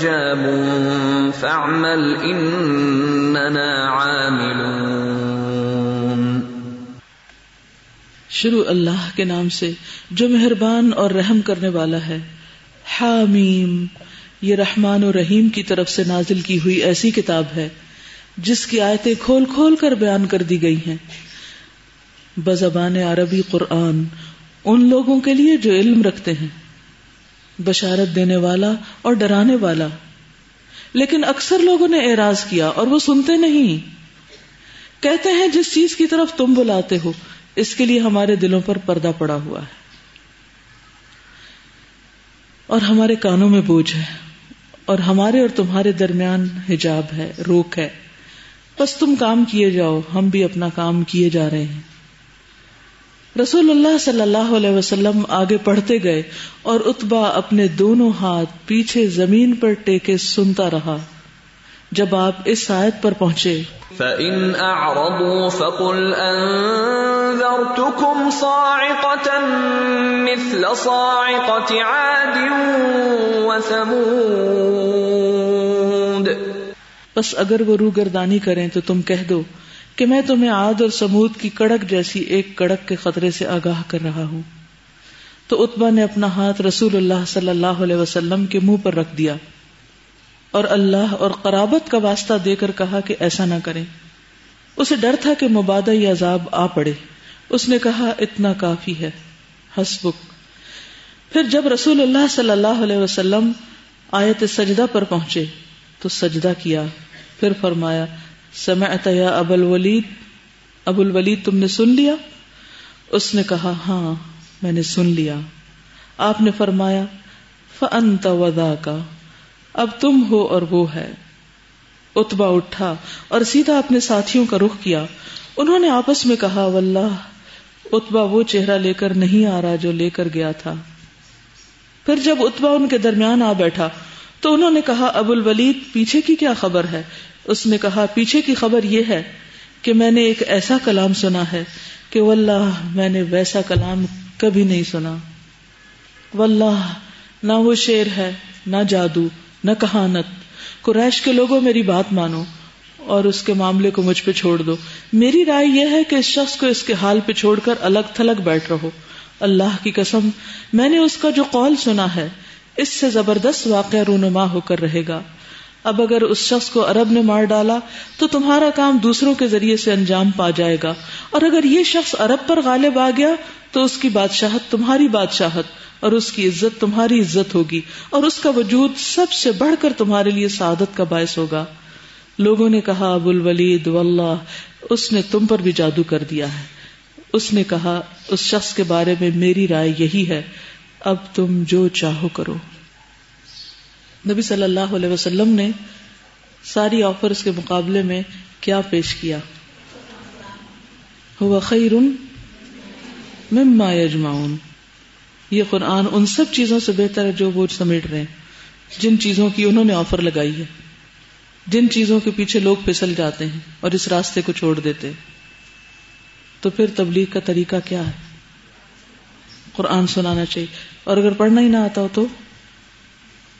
حجاب 0.00 0.38
فاعمل 1.40 2.14
اننا 2.22 3.92
عاملون۔ 3.92 6.40
شروع 8.30 8.64
اللہ 8.68 9.16
کے 9.16 9.24
نام 9.24 9.48
سے 9.48 9.70
جو 10.10 10.28
مہربان 10.28 10.90
اور 10.96 11.10
رحم 11.10 11.40
کرنے 11.40 11.68
والا 11.68 12.06
ہے۔ 12.06 12.18
حامیم، 12.84 13.86
یہ 14.42 14.56
رحمان 14.56 15.04
و 15.04 15.12
رحیم 15.12 15.48
کی 15.48 15.62
طرف 15.62 15.88
سے 15.88 16.02
نازل 16.06 16.40
کی 16.40 16.58
ہوئی 16.58 16.76
ایسی 16.76 17.10
کتاب 17.10 17.44
ہے، 17.56 17.68
جس 18.36 18.66
کی 18.66 18.80
آیتیں 18.80 19.14
کھول 19.20 19.44
کھول 19.44 19.76
کر 19.76 19.92
بیان 19.92 20.26
کر 20.26 20.42
دی 20.42 20.62
گئی 20.62 20.78
ہیں۔ 20.86 20.96
بزبان 22.36 22.96
عربی 22.96 23.42
قرآن 23.50 24.04
ان 24.64 24.90
لوگوں 24.90 25.20
کے 25.20 25.34
لیے 25.34 25.56
جو 25.56 25.72
علم 25.72 26.02
رکھتے 26.02 26.32
ہیں۔ 26.32 26.59
بشارت 27.60 28.14
دینے 28.14 28.36
والا 28.36 28.72
اور 29.02 29.12
ڈرانے 29.12 29.56
والا۔ 29.56 29.86
لیکن 30.92 31.24
اکثر 31.24 31.58
لوگوں 31.58 31.88
نے 31.88 32.10
اعراض 32.10 32.44
کیا 32.44 32.66
اور 32.66 32.86
وہ 32.86 32.98
سنتے 32.98 33.36
نہیں۔ 33.36 33.90
کہتے 35.02 35.28
ہیں 35.28 35.48
جس 35.48 35.74
چیز 35.74 35.96
کی 35.96 36.06
طرف 36.06 36.32
تم 36.36 36.54
بلاتے 36.54 36.98
ہو، 37.04 37.12
اس 37.56 37.74
کے 37.74 37.86
لیے 37.86 38.00
ہمارے 38.00 38.36
دلوں 38.36 38.60
پر 38.66 38.78
پردہ 38.78 39.10
پڑا 39.18 39.34
ہوا 39.34 39.60
ہے۔ 39.60 39.80
اور 42.66 42.80
ہمارے 42.80 43.14
کانوں 43.14 43.48
میں 43.48 43.60
بوجھ 43.60 43.94
ہے۔ 43.94 44.04
اور 44.84 44.98
ہمارے 44.98 45.40
اور 45.40 45.48
تمہارے 45.48 45.92
درمیان 45.92 46.48
حجاب 46.68 47.02
ہے، 47.12 47.32
روک 47.46 47.78
ہے۔ 47.78 47.88
بس 48.78 48.96
تم 48.96 49.14
کام 49.18 49.44
کیے 49.44 49.70
جاؤ، 49.70 50.00
ہم 50.14 50.28
بھی 50.28 50.44
اپنا 50.44 50.68
کام 50.74 51.02
کیے 51.02 51.30
جا 51.30 51.50
رہے 51.50 51.64
ہیں۔ 51.64 51.89
رسول 53.38 53.70
اللہ 53.70 53.98
صلی 53.98 54.20
اللہ 54.20 54.38
علیہ 54.38 54.70
وسلم 54.70 55.22
آگے 55.28 55.56
پڑھتے 55.64 56.02
گئے 56.02 56.22
اور 56.62 56.80
اتبا 56.86 57.28
اپنے 57.28 57.68
دونوں 57.68 58.12
ہاتھ 58.20 58.50
پیچھے 58.66 59.06
زمین 59.06 59.56
پر 59.56 59.72
ٹیکے 59.72 60.16
سنتا 60.16 60.70
رہا۔ 60.70 60.96
جب 61.92 62.16
آپ 62.16 62.32
اس 62.44 62.70
آیت 62.70 63.02
پر 63.02 63.12
پہنچے۔ 63.12 63.62
فَإِنْ 63.96 64.60
أَعْرَضُوا 64.60 65.48
فَقُلْ 65.48 66.16
أَنذَرْتُكُمْ 66.16 68.40
صَاعِقَةً 68.40 69.42
مِثْلَ 70.22 70.66
صَاعِقَةِ 70.76 71.76
عَادٍ 71.76 72.36
وَثَمُودَ۔ 73.44 76.30
بس 77.16 77.34
اگر 77.38 77.60
وہ 77.60 77.76
روگردانی 77.76 78.38
کریں 78.38 78.68
تو 78.68 78.80
تم 78.86 79.02
کہہ 79.02 79.28
دو۔ 79.28 79.42
کہ 80.00 80.06
میں 80.06 80.20
تمہیں 80.20 80.50
عاد 80.50 80.80
اور 80.80 80.90
سمود 80.90 81.36
کی 81.40 81.48
کڑک 81.48 81.90
جیسی 81.90 82.20
ایک 82.20 82.56
کڑک 82.56 82.88
کے 82.88 82.96
خطرے 82.96 83.30
سے 83.30 83.46
آگاہ 83.46 83.82
کر 83.86 83.98
رہا 84.00 84.24
ہوں۔ 84.24 84.42
تو 85.48 85.62
اتبا 85.62 85.90
نے 85.90 86.02
اپنا 86.02 86.26
ہاتھ 86.26 86.62
رسول 86.62 86.96
اللہ 86.96 87.24
صلی 87.26 87.48
اللہ 87.48 87.66
علیہ 87.66 87.96
وسلم 87.96 88.46
کے 88.46 88.60
منہ 88.62 88.76
پر 88.76 88.94
رکھ 88.94 89.16
دیا 89.18 89.34
اور 90.50 90.64
اللہ 90.68 91.14
اور 91.18 91.30
قرابت 91.30 91.90
کا 91.90 91.98
واسطہ 91.98 92.34
دے 92.44 92.56
کر 92.56 92.70
کہا 92.70 93.00
کہ 93.00 93.16
ایسا 93.20 93.44
نہ 93.44 93.54
کریں۔ 93.64 93.84
اسے 94.76 94.96
ڈر 94.96 95.14
تھا 95.20 95.34
کہ 95.38 95.48
مبادہ 95.48 95.90
یا 95.90 96.10
عذاب 96.10 96.42
آ 96.52 96.66
پڑے۔ 96.66 96.92
اس 97.48 97.68
نے 97.68 97.78
کہا، 97.78 98.12
اتنا 98.18 98.52
کافی 98.52 98.98
ہے، 99.00 99.10
حسبک۔ 99.78 100.32
پھر 101.32 101.42
جب 101.42 101.66
رسول 101.66 102.00
اللہ 102.00 102.26
صلی 102.30 102.50
اللہ 102.50 102.82
علیہ 102.82 102.96
وسلم 102.96 103.52
آیت 104.12 104.44
سجدہ 104.48 104.86
پر 104.92 105.04
پہنچے 105.04 105.44
تو 105.98 106.08
سجدہ 106.08 106.52
کیا۔ 106.62 106.82
پھر 107.40 107.52
فرمایا 107.60 108.06
سمعت 108.54 109.06
یا 109.06 109.28
ابو 109.28 109.54
الولید 109.54 110.02
ابو 110.84 111.02
الولید 111.02 111.44
تم 111.44 111.56
نے 111.56 111.68
سن 111.68 111.88
لیا؟ 111.88 112.14
اس 113.10 113.34
نے 113.34 113.42
کہا 113.42 113.72
ہاں 113.88 114.14
میں 114.62 114.72
نے 114.72 114.82
سن 114.82 115.06
لیا۔ 115.06 115.34
آپ 116.18 116.40
نے 116.40 116.50
فرمایا 116.56 117.04
فانت 117.78 118.26
ودا 118.26 118.74
کا 118.80 118.98
اب 119.72 119.88
تم 120.00 120.24
ہو 120.30 120.42
اور 120.42 120.62
وہ 120.62 120.94
ہے۔ 120.94 121.12
اتبا 122.16 122.46
اٹھا 122.46 122.94
اور 123.28 123.40
سیدھا 123.40 123.78
اپنے 123.78 124.00
ساتھیوں 124.00 124.46
کا 124.46 124.58
رخ 124.58 124.82
کیا۔ 124.82 125.04
انہوں 125.56 125.78
نے 125.78 125.88
آپس 125.88 126.26
میں 126.26 126.36
کہا، 126.36 126.66
واللہ 126.66 127.14
اتبا 127.92 128.22
وہ 128.22 128.42
چہرہ 128.42 128.78
لے 128.78 128.92
کر 128.92 129.14
نہیں 129.14 129.46
آ 129.46 129.62
رہا 129.62 129.76
جو 129.76 129.92
لے 129.92 130.10
کر 130.10 130.28
گیا 130.34 130.52
تھا۔ 130.52 130.74
پھر 132.06 132.16
جب 132.16 132.36
اتبا 132.40 132.70
ان 132.70 132.88
کے 132.88 132.98
درمیان 132.98 133.42
آ 133.42 133.52
بیٹھا 133.52 133.88
تو 134.40 134.54
انہوں 134.54 134.70
نے 134.70 134.80
کہا، 134.86 135.06
ابو 135.06 135.32
الولید، 135.32 135.92
پیچھے 135.92 136.20
کی 136.20 136.36
کیا 136.36 136.54
خبر 136.54 136.86
ہے؟ 136.92 137.02
اس 137.44 137.66
نے 137.66 137.78
کہا، 137.78 138.06
پیچھے 138.14 138.42
کی 138.42 138.54
خبر 138.54 138.84
یہ 138.84 139.02
ہے 139.08 139.22
کہ 139.82 139.92
میں 139.92 140.10
نے 140.10 140.22
ایک 140.22 140.42
ایسا 140.46 140.76
کلام 140.84 141.14
سنا 141.14 141.52
ہے 141.52 141.64
کہ 142.10 142.20
واللہ 142.20 142.70
میں 142.84 143.08
نے 143.08 143.22
ویسا 143.22 143.60
کلام 143.60 144.04
کبھی 144.36 144.64
نہیں 144.64 144.82
سنا۔ 144.82 145.16
واللہ، 146.34 146.92
نہ 147.42 147.52
وہ 147.52 147.74
شیر 147.74 148.06
ہے، 148.16 148.32
نہ 148.66 148.76
جادو، 148.88 149.28
نہ 149.64 149.70
کہانت۔ 149.80 150.26
قریش 150.82 151.22
کے 151.22 151.32
لوگوں 151.32 151.60
میری 151.60 151.82
بات 151.82 152.12
مانو 152.12 152.44
اور 152.96 153.24
اس 153.24 153.42
کے 153.42 153.52
معاملے 153.52 153.90
کو 153.90 154.02
مجھ 154.02 154.22
پہ 154.22 154.32
چھوڑ 154.32 154.62
دو۔ 154.62 154.76
میری 155.12 155.44
رائے 155.44 155.66
یہ 155.66 155.86
ہے 155.90 156.04
کہ 156.04 156.14
اس 156.14 156.24
شخص 156.24 156.56
کو 156.56 156.66
اس 156.66 156.82
کے 156.82 156.92
حال 156.92 157.20
پہ 157.26 157.32
چھوڑ 157.32 157.60
کر 157.60 157.74
الگ 157.80 157.98
تھلگ 158.14 158.40
بیٹھ 158.44 158.64
رہو۔ 158.70 158.90
اللہ 159.40 159.76
کی 159.82 159.90
قسم، 159.90 160.28
میں 160.72 160.88
نے 160.88 160.98
اس 160.98 161.16
کا 161.16 161.30
جو 161.30 161.42
قول 161.50 161.76
سنا 161.76 162.14
ہے، 162.14 162.28
اس 162.76 162.88
سے 162.88 163.10
زبردست 163.10 163.66
واقعہ 163.66 163.98
رونما 163.98 164.50
ہو 164.50 164.60
کر 164.60 164.80
رہے 164.80 165.02
گا۔ 165.08 165.22
اب 165.84 166.02
اگر 166.02 166.22
اس 166.22 166.38
شخص 166.38 166.70
کو 166.70 166.90
عرب 166.90 167.12
نے 167.12 167.22
مار 167.22 167.44
ڈالا 167.44 167.78
تو 168.18 168.26
تمہارا 168.26 168.70
کام 168.74 168.98
دوسروں 168.98 169.34
کے 169.34 169.46
ذریعے 169.46 169.76
سے 169.76 169.92
انجام 169.92 170.30
پا 170.30 170.50
جائے 170.50 170.76
گا۔ 170.82 170.94
اور 171.30 171.42
اگر 171.42 171.64
یہ 171.64 171.82
شخص 171.82 172.14
عرب 172.18 172.48
پر 172.48 172.62
غالب 172.64 172.98
آ 172.98 173.10
گیا 173.16 173.28
تو 173.72 173.84
اس 173.84 173.98
کی 173.98 174.08
بادشاہت 174.08 174.70
تمہاری 174.70 175.08
بادشاہت 175.08 175.64
اور 176.00 176.12
اس 176.12 176.32
کی 176.32 176.48
عزت 176.48 176.80
تمہاری 176.80 177.20
عزت 177.20 177.54
ہوگی 177.54 177.80
اور 178.10 178.22
اس 178.22 178.38
کا 178.38 178.50
وجود 178.50 178.92
سب 178.96 179.32
سے 179.32 179.52
بڑھ 179.52 179.74
کر 179.80 179.92
تمہارے 179.96 180.30
لیے 180.30 180.48
سعادت 180.48 180.96
کا 180.96 181.04
باعث 181.04 181.38
ہوگا۔ 181.38 181.64
لوگوں 182.38 182.70
نے 182.70 182.80
کہا، 182.80 183.14
ابو 183.14 183.30
الولید، 183.30 183.86
واللہ، 183.86 184.34
اس 184.90 185.12
نے 185.12 185.22
تم 185.30 185.46
پر 185.46 185.58
بھی 185.58 185.72
جادو 185.72 186.02
کر 186.02 186.18
دیا 186.18 186.58
ہے۔ 186.58 186.64
اس 187.32 187.52
نے 187.52 187.64
کہا، 187.64 188.00
اس 188.28 188.40
شخص 188.40 188.74
کے 188.74 188.82
بارے 188.82 189.14
میں 189.20 189.30
میری 189.34 189.68
رائے 189.68 189.94
یہی 189.98 190.28
ہے، 190.28 190.42
اب 191.00 191.16
تم 191.34 191.62
جو 191.66 191.88
چاہو 191.88 192.28
کرو۔ 192.28 192.54
نبی 194.28 194.42
صلی 194.42 194.62
اللہ 194.62 194.80
علیہ 194.80 195.08
وسلم 195.08 195.48
نے 195.48 195.70
ساری 196.64 197.02
آفرز 197.02 197.42
کے 197.42 197.50
مقابلے 197.50 198.02
میں 198.02 198.22
کیا 198.60 198.80
پیش 198.80 199.14
کیا؟ 199.14 199.38
ہوا 201.40 201.60
خیر 201.60 201.94
مما 203.52 203.92
یجمعون۔ 203.92 204.56
یہ 205.50 205.62
قرآن 205.70 206.04
ان 206.12 206.26
سب 206.26 206.44
چیزوں 206.52 206.80
سے 206.80 206.92
بہتر 206.92 207.24
ہے 207.24 207.32
جو 207.32 207.50
وہ 207.50 207.66
سمیٹ 207.70 208.06
رہے 208.06 208.18
ہیں، 208.18 208.26
جن 208.98 209.18
چیزوں 209.18 209.50
کی 209.56 209.64
انہوں 209.64 209.84
نے 209.84 209.92
آفر 209.92 210.22
لگائی 210.22 210.58
ہے۔ 210.58 210.64
جن 211.66 211.90
چیزوں 211.90 212.20
کے 212.20 212.30
پیچھے 212.30 212.60
لوگ 212.60 212.76
پھسل 212.84 213.14
جاتے 213.14 213.46
ہیں 213.46 213.60
اور 213.80 213.90
اس 213.90 214.08
راستے 214.08 214.42
کو 214.42 214.52
چھوڑ 214.52 214.80
دیتے 214.80 215.10
تو 216.60 216.70
پھر 216.70 216.86
تبلیغ 216.96 217.24
کا 217.32 217.40
طریقہ 217.40 217.76
کیا 217.84 218.06
ہے؟ 218.06 218.12
قرآن 219.72 220.06
سنانا 220.06 220.44
چاہیے۔ 220.44 220.68
اور 221.04 221.16
اگر 221.16 221.32
پڑھنا 221.32 221.60
ہی 221.60 221.68
نہ 221.68 221.76
آتا 221.76 222.00
ہو 222.00 222.08
تو؟ 222.12 222.26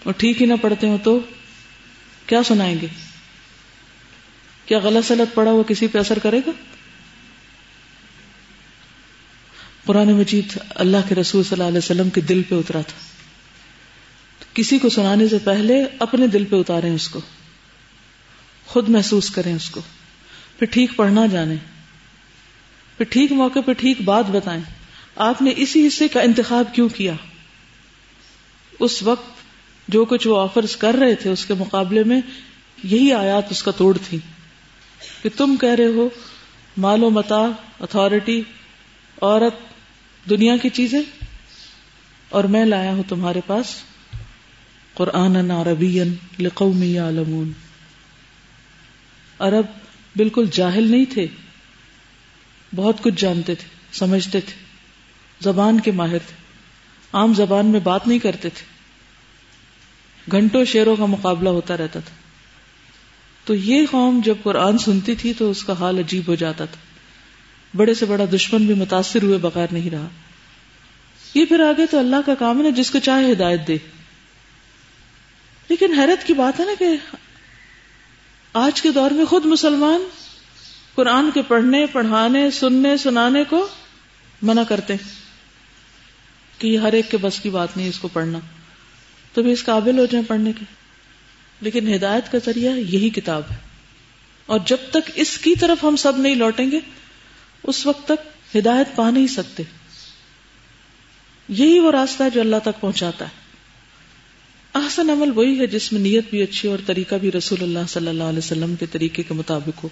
اور 0.02 0.12
ٹھیک 0.16 0.42
ہی 0.42 0.47
نہ 0.47 0.54
پڑھتے 0.61 0.88
ہو 0.88 0.97
تو 1.02 1.21
کیا 2.26 2.42
سنائیں 2.42 2.80
گے؟ 2.80 2.87
کیا 4.66 4.78
غلط 4.78 5.09
سلط 5.09 5.35
پڑا 5.35 5.50
ہوا 5.50 5.62
کسی 5.62 5.87
پہ 5.87 5.99
اثر 5.99 6.19
کرے 6.19 6.40
گا؟ 6.47 6.50
قرآن 9.85 10.12
مجید 10.12 10.59
اللہ 10.69 10.97
کے 11.09 11.14
رسول 11.14 11.42
صلی 11.42 11.52
اللہ 11.52 11.69
علیہ 11.69 11.78
وسلم 11.78 12.11
کے 12.11 12.21
دل 12.21 12.42
پہ 12.42 12.54
اترا 12.54 12.80
تھا۔ 12.80 12.99
کسی 14.54 14.78
کو 14.78 14.88
سنانے 14.88 15.28
سے 15.28 15.38
پہلے 15.38 15.85
اپنے 15.99 16.26
دل 16.26 16.45
پہ 16.45 16.57
اتاریں 16.57 16.95
اس 16.95 17.09
کو۔ 17.09 17.21
خود 18.66 18.88
محسوس 18.88 19.30
کریں 19.30 19.54
اس 19.54 19.71
کو۔ 19.71 19.80
پھر 20.59 20.66
ٹھیک 20.66 20.90
پڑھنا 20.97 21.26
جانے 21.26 21.54
پھر 22.97 23.04
ٹھیک 23.04 23.33
موقع 23.33 23.59
پہ 23.66 23.73
ٹھیک 23.73 24.00
بات 24.00 24.25
بتائیں۔ 24.30 24.62
آپ 25.16 25.42
نے 25.42 25.52
اسی 25.57 25.87
حصے 25.87 26.09
کا 26.09 26.21
انتخاب 26.21 26.75
کیوں 26.75 26.88
کیا؟ 26.88 27.12
اس 28.80 29.02
وقت 29.02 29.40
جو 29.91 30.05
کچھ 30.05 30.27
وہ 30.29 30.41
آفرز 30.41 30.77
کر 30.77 30.95
رہے 30.95 31.15
تھے 31.15 31.31
اس 31.31 31.45
کے 31.47 31.55
مقابلے 31.55 32.05
میں، 32.05 32.21
یہی 32.85 33.13
آیات 33.13 33.51
اس 33.51 33.63
کا 33.63 33.71
توڑ 33.71 33.97
تھی 34.09 34.19
کہ 35.23 35.29
تم 35.37 35.57
کہہ 35.61 35.75
رہے 35.75 35.87
ہو، 35.87 36.09
مال 36.77 37.03
و 37.03 37.11
متا 37.11 37.41
اتارٹی 37.81 38.43
عورت، 39.23 40.29
دنیا 40.31 40.57
کی 40.57 40.69
چیزیں، 40.69 41.03
اور 42.29 42.45
میں 42.45 42.65
لایا 42.65 42.93
ہوں 42.93 43.03
تمہارے 43.09 43.41
پاس۔ 43.47 43.75
قرآن 44.95 45.51
عربی 45.51 45.99
لقومی 46.39 46.99
عالمون 46.99 47.53
عرب 49.39 49.67
بالکل 50.17 50.47
جاہل 50.53 50.91
نہیں 50.91 51.05
تھے، 51.05 51.27
بہت 52.75 53.03
کچھ 53.03 53.15
جانتے 53.17 53.55
تھے، 53.55 53.69
سمجھتے 53.93 54.41
تھے، 54.41 54.55
زبان 55.41 55.81
کے 55.81 55.91
ماہر 55.91 56.19
تھے۔ 56.19 56.37
عام 57.13 57.35
زبان 57.35 57.67
میں 57.67 57.81
بات 57.81 58.09
نہیں 58.09 58.19
کرتے 58.19 58.49
تھے۔ 58.49 58.80
گھنٹوں 60.33 60.65
شیروں 60.65 60.97
کا 60.97 61.07
مقابلہ 61.07 61.49
ہوتا 61.49 61.77
رہتا 61.77 62.01
تھا۔ 62.01 62.15
تو 63.45 63.55
یہ 63.55 63.87
قوم 63.91 64.21
جب 64.25 64.35
قرآن 64.43 64.79
سنتی 64.79 65.15
تھی 65.15 65.33
تو 65.33 65.51
اس 65.51 65.65
کا 65.65 65.73
حال 65.81 65.99
عجیب 65.99 66.23
ہو 66.29 66.35
جاتا 66.35 66.65
تھا۔ 66.65 66.81
بڑے 67.77 67.95
سے 67.95 68.07
بڑا 68.07 68.25
دشمن 68.35 68.67
بھی 68.67 68.75
متاثر 68.75 69.23
ہوئے 69.23 69.39
بغیر 69.39 69.67
نہیں 69.73 69.91
رہا۔ 69.91 70.09
یہ 71.35 71.45
پھر 71.45 71.61
آگے 71.61 71.87
تو 71.87 71.99
اللہ 71.99 72.17
کا 72.27 72.35
کام 72.35 72.65
ہے 72.65 72.71
جس 72.71 72.91
کو 72.91 72.99
چاہے 72.99 73.33
ہدایت 73.33 73.69
دے۔ 73.69 73.77
لیکن 75.69 75.93
حیرت 75.93 76.27
کی 76.27 76.35
بات 76.35 76.61
ہے 76.61 76.65
نا 76.65 76.73
کہ 76.79 76.87
آج 78.53 78.83
کے 78.83 78.91
دور 78.91 79.11
میں 79.11 79.25
خود 79.25 79.47
مسلمان 79.47 80.09
قرآن 80.95 81.31
کے 81.35 81.43
پڑھنے، 81.43 81.87
پڑھانے، 81.87 82.51
سننے، 82.51 82.97
سنانے 82.97 83.45
کو 83.45 83.69
منع 84.43 84.63
کرتے 84.63 84.95
کہ 86.59 86.67
یہ 86.67 86.79
ہر 86.79 86.93
ایک 86.93 87.11
کے 87.11 87.17
بس 87.17 87.41
کی 87.41 87.51
بات 87.51 87.77
نہیں، 87.77 87.89
اس 87.89 87.99
کو 87.99 88.09
پڑھنا۔ 88.09 88.39
تو 89.33 89.43
بھی 89.43 89.53
اس 89.53 89.65
قابل 89.65 89.99
ہو 89.99 90.07
جائیں 90.07 90.27
پڑھنے 90.27 90.53
کے۔ 90.59 90.65
لیکن 91.61 91.95
ہدایت 91.95 92.33
کا 92.33 92.39
ذریعہ 92.45 92.73
یہی 92.73 93.11
کتاب 93.11 93.43
ہے۔ 93.51 93.57
اور 94.47 94.59
جب 94.67 94.77
تک 94.91 95.11
اس 95.15 95.39
کی 95.39 95.55
طرف 95.61 95.85
ہم 95.85 95.97
سب 95.97 96.19
نہیں 96.19 96.35
لوٹیں 96.35 96.71
گے، 96.71 96.81
اس 97.63 97.87
وقت 97.87 98.09
تک 98.09 98.57
ہدایت 98.57 98.97
پا 98.97 99.11
نہیں 99.11 99.27
سکتے۔ 99.27 99.63
یہی 101.49 101.79
وہ 101.79 101.91
راستہ 101.91 102.23
ہے 102.23 102.31
جو 102.31 102.41
اللہ 102.41 102.57
تک 102.65 102.81
پہنچاتا 102.81 103.25
ہے۔ 103.25 103.41
احسن 104.75 105.11
عمل 105.11 105.31
وہی 105.35 105.61
ہے 105.61 105.67
جس 105.67 105.93
میں 105.93 106.01
نیت 106.01 106.31
بھی 106.31 106.43
اچھی 106.43 106.69
اور 106.69 106.79
طریقہ 106.87 107.15
بھی 107.15 107.33
رسول 107.33 107.63
اللہ 107.63 107.79
صلی 107.89 108.09
اللہ 108.09 108.25
علیہ 108.25 108.39
وسلم 108.39 108.77
کے 108.77 108.87
طریقے 108.87 109.23
کے 109.23 109.35
مطابق 109.35 109.85
ہو۔ 109.85 109.89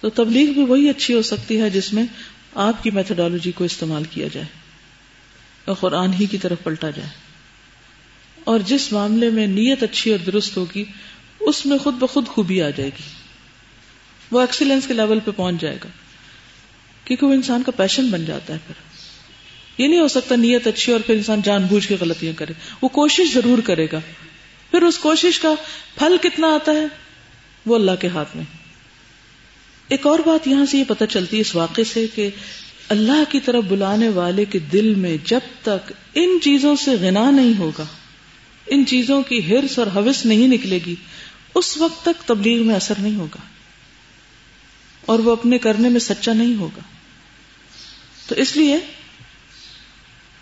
تو 0.00 0.10
تبلیغ 0.10 0.50
بھی 0.50 0.64
وہی 0.64 0.88
اچھی 0.88 1.14
ہو 1.14 1.22
سکتی 1.22 1.60
ہے 1.60 1.70
جس 1.70 1.92
میں 1.92 2.04
آپ 2.54 2.82
کی 2.82 2.90
میتھڈالوجی 2.90 3.52
کو 3.52 3.64
استعمال 3.64 4.04
کیا 4.04 4.28
جائے 4.32 4.46
اور 5.64 5.74
قرآن 5.74 6.12
ہی 6.12 6.26
کی 6.26 6.38
طرف 6.38 6.58
پلٹا 6.62 6.90
جائے۔ 6.90 7.27
اور 8.48 8.60
جس 8.60 8.92
معاملے 8.92 9.30
میں 9.30 9.46
نیت 9.46 9.82
اچھی 9.82 10.10
اور 10.10 10.18
درست 10.18 10.56
ہوگی، 10.56 10.84
اس 11.40 11.66
میں 11.66 11.78
خود 11.78 11.94
بخود 11.94 12.26
خوبی 12.26 12.62
آ 12.62 12.70
جائے 12.70 12.90
گی۔ 12.98 13.02
وہ 14.30 14.40
ایکسیلنس 14.40 14.86
کے 14.86 14.94
لیول 14.94 15.18
پہ 15.24 15.30
پہنچ 15.30 15.60
جائے 15.60 15.78
گا۔ 15.84 15.88
کیونکہ 17.04 17.26
وہ 17.26 17.32
انسان 17.32 17.62
کا 17.62 17.72
پیشن 17.72 18.10
بن 18.10 18.24
جاتا 18.24 18.54
ہے 18.54 18.58
پھر۔ 18.66 18.74
یہ 19.82 19.88
نہیں 19.88 20.00
ہو 20.00 20.08
سکتا 20.08 20.36
نیت 20.36 20.66
اچھی 20.66 20.92
اور 20.92 21.00
پھر 21.06 21.14
انسان 21.14 21.40
جان 21.44 21.62
بوجھ 21.62 21.88
کے 21.88 21.96
غلطیاں 22.00 22.32
کرے۔ 22.38 22.52
وہ 22.82 22.88
کوشش 22.88 23.34
ضرور 23.34 23.58
کرے 23.58 23.86
گا۔ 23.92 24.00
پھر 24.70 24.82
اس 24.82 24.98
کوشش 24.98 25.40
کا 25.40 25.54
پھل 25.98 26.16
کتنا 26.22 26.46
آتا 26.46 26.72
ہے؟ 26.72 26.86
وہ 27.66 27.74
اللہ 27.74 27.92
کے 28.00 28.08
ہاتھ 28.08 28.36
میں۔ 28.36 28.44
ایک 29.88 30.06
اور 30.06 30.18
بات 30.18 30.48
یہاں 30.48 30.66
سے 30.66 30.78
یہ 30.78 30.84
پتہ 30.88 31.04
چلتی 31.04 31.36
ہے 31.36 31.40
اس 31.40 31.54
واقعے 31.54 31.84
سے 31.84 32.06
کہ 32.14 32.30
اللہ 32.88 33.22
کی 33.28 33.40
طرف 33.40 33.64
بلانے 33.64 34.08
والے 34.08 34.44
کے 34.44 34.58
دل 34.58 34.94
میں 34.94 35.16
جب 35.24 35.40
تک 35.62 35.92
ان 36.14 36.38
چیزوں 36.42 36.76
سے 36.76 36.90
غنا 36.90 37.30
نہیں 37.30 37.58
ہوگا 37.58 37.84
ان 38.70 38.86
چیزوں 38.86 39.22
کی 39.22 39.50
ہرس 39.50 39.78
اور 39.78 39.86
حوث 39.86 40.26
نہیں 40.26 40.48
نکلے 40.48 40.78
گی، 40.86 40.94
اس 41.54 41.76
وقت 41.76 42.04
تک 42.04 42.28
تبلیغ 42.28 42.66
میں 42.66 42.74
اثر 42.74 42.94
نہیں 42.98 43.16
ہوگا۔ 43.16 43.40
اور 45.06 45.18
وہ 45.18 45.32
اپنے 45.32 45.58
کرنے 45.58 45.88
میں 45.88 46.00
سچا 46.00 46.32
نہیں 46.32 46.54
ہوگا۔ 46.54 46.80
تو 48.26 48.34
اس 48.34 48.56
لیے 48.56 48.78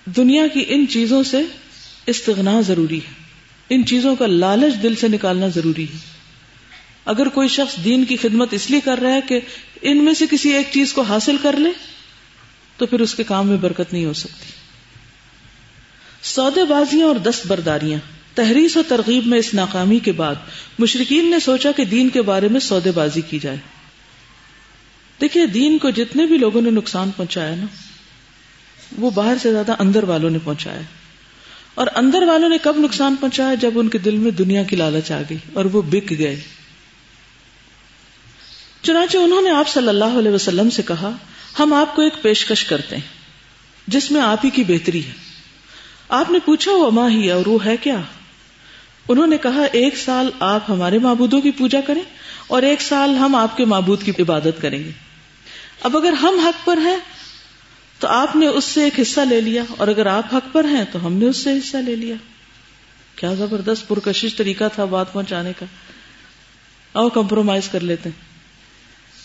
دنیا 0.05 0.47
کی 0.47 0.65
ان 0.69 0.87
چیزوں 0.89 1.23
سے 1.23 1.41
استغنا 2.07 2.61
ضروری 2.61 2.99
ہے۔ 2.99 3.13
ان 3.71 3.87
چیزوں 3.87 4.17
کا 4.17 4.27
لالچ 4.27 4.83
دل 4.83 4.95
سے 4.95 5.09
نکالنا 5.09 5.49
ضروری 5.49 5.85
ہے۔ 5.85 5.99
اگر 7.05 7.29
کوئی 7.29 7.49
شخص 7.49 7.85
دین 7.85 8.05
کی 8.05 8.17
خدمت 8.17 8.49
اس 8.53 8.71
لیے 8.71 8.81
کر 8.81 8.99
رہا 8.99 9.15
ہے 9.15 9.21
کہ 9.29 9.41
ان 9.83 10.05
میں 10.05 10.15
سے 10.15 10.25
کسی 10.31 10.51
ایک 10.51 10.67
چیز 10.73 10.93
کو 10.93 11.03
حاصل 11.03 11.37
کر 11.43 11.57
لے، 11.57 11.71
تو 12.77 12.87
پھر 12.87 13.01
اس 13.01 13.15
کے 13.15 13.25
کام 13.25 13.49
میں 13.49 13.57
برکت 13.57 13.93
نہیں 13.93 14.05
ہو 14.05 14.13
سکتی۔ 14.13 14.53
سودے 16.23 16.65
بازیاں 16.65 17.07
اور 17.07 17.17
دست 17.17 17.47
برداریاں 17.47 18.16
تحریر 18.37 18.79
و 18.79 18.83
ترغیب 18.89 19.27
میں 19.27 19.39
اس 19.39 19.55
ناکامی 19.55 19.99
کے 19.99 20.13
بعد 20.13 20.35
مشرقین 20.79 21.31
نے 21.31 21.39
سوچا 21.39 21.73
کہ 21.73 21.85
دین 21.85 22.09
کے 22.09 22.23
بارے 22.23 22.49
میں 22.49 22.61
سودے 22.61 22.91
بازی 22.91 23.21
کی 23.21 23.39
جائے۔ 23.39 23.57
دیکھیے، 25.21 25.47
دین 25.47 25.79
کو 25.79 25.91
جتنے 25.91 26.27
بھی 26.27 26.39
لوگوں 26.39 26.63
نے 26.63 26.71
نقصان 26.71 27.11
پہنچایا 27.17 27.55
نا، 27.55 27.67
وہ 28.99 29.11
باہر 29.11 29.35
سے 29.43 29.53
زیادہ 29.53 29.75
اندر 29.79 30.03
والوں 30.03 30.31
نے 30.31 30.39
پہنچایا۔ 30.45 30.81
اور 31.75 31.87
اندر 31.95 32.23
والوں 32.23 32.49
نے 32.49 32.59
کب 32.63 32.77
نقصان 32.79 33.17
پہنچایا؟ 33.21 33.55
جب 33.55 33.71
ان 33.75 33.89
کے 33.89 33.99
دل 33.99 34.17
میں 34.17 34.31
دنیا 34.31 34.63
کی 34.63 34.77
لالچ 34.77 35.11
آ 35.11 35.23
گئی 35.31 35.39
اور 35.53 35.65
وہ 35.65 35.83
بک 35.83 36.13
گئے۔ 36.19 36.41
چنانچہ 38.83 39.17
انہوں 39.17 39.43
نے 39.43 39.51
آپ 39.51 39.69
صلی 39.69 39.89
اللہ 39.89 40.19
علیہ 40.19 40.31
وسلم 40.31 40.71
سے 40.71 40.83
کہا، 40.83 41.11
ہم 41.59 41.73
آپ 41.73 41.97
کو 41.97 42.03
ایک 42.03 42.23
پیشکش 42.23 42.65
کرتے 42.65 42.97
ہیں، 42.97 43.09
جس 43.87 44.11
میں 44.11 44.21
آپ 44.21 44.45
ہی 44.45 44.51
کی 44.51 44.65
بہتری 44.65 45.07
ہے۔ 45.07 45.13
آپ 46.09 46.31
نے 46.31 46.39
پوچھا، 46.45 46.73
وہ 46.73 46.91
ماں 46.91 47.11
ہی 47.11 47.31
اور 47.31 47.47
وہ 47.47 47.65
ہے 47.65 47.77
کیا؟ 47.77 48.01
انہوں 49.09 49.27
نے 49.27 49.39
کہا، 49.39 49.65
ایک 49.73 49.97
سال 49.97 50.31
آپ 50.41 50.61
ہمارے 50.69 50.99
معبودوں 50.99 51.41
کی 51.41 51.51
پوجا 51.51 51.81
کریں 51.81 52.03
اور 52.47 52.63
ایک 52.63 52.83
سال 52.83 53.11
ہم 53.11 53.35
آپ 53.35 53.57
کے 53.57 53.65
معبود 53.65 54.03
کی 54.03 54.13
عبادت 54.19 54.61
کریں 54.61 54.85
گے۔ 54.85 54.91
اب 55.83 55.97
اگر 55.97 56.13
ہم 56.13 56.39
حق 56.39 56.67
پر 56.67 56.77
ہیں، 56.77 56.97
تو 57.99 58.09
آپ 58.09 58.37
نے 58.37 58.47
اس 58.47 58.65
سے 58.65 58.85
ایک 58.85 59.01
حصہ 59.01 59.21
لے 59.21 59.41
لیا 59.41 59.63
اور 59.77 59.89
اگر 59.89 60.07
آپ 60.07 60.35
حق 60.35 60.53
پر 60.53 60.65
ہیں، 60.65 60.85
تو 60.93 61.07
ہم 61.07 61.13
نے 61.13 61.27
اس 61.27 61.37
سے 61.37 61.53
حصہ 61.53 61.77
لے 61.77 61.97
لیا۔ 61.97 62.15
کیا 63.17 63.35
زبردست 63.35 63.89
پرکشش 63.89 64.37
طریقہ 64.37 64.65
تھا 64.75 64.85
بات 64.85 65.13
پہنچانے 65.13 65.53
کا۔ 65.59 65.67
او 66.93 67.09
کمپرومائز 67.09 67.69
کر 67.69 67.81
لیتے 67.81 68.09
ہیں۔ 68.09 68.27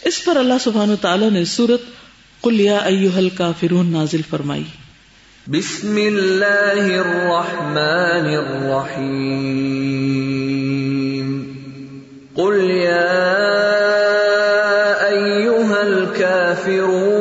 اس 0.08 0.26
پر 0.26 0.36
اللہ 0.36 0.54
سبحان 0.62 0.96
تعالیٰ 1.02 1.32
نے 1.32 1.46
سورت 1.46 1.82
کلیا 2.44 2.78
ایوہل 2.78 3.30
کافرون 3.30 3.92
نازل 3.92 4.22
فرمائی۔ 4.30 4.64
بسم 5.48 5.98
الله 5.98 7.02
الرحمن 7.02 8.28
الرحيم. 8.30 9.32
قل 12.36 12.56
يا 12.72 13.42
أيها 15.10 15.82
الكافرون 15.84 17.21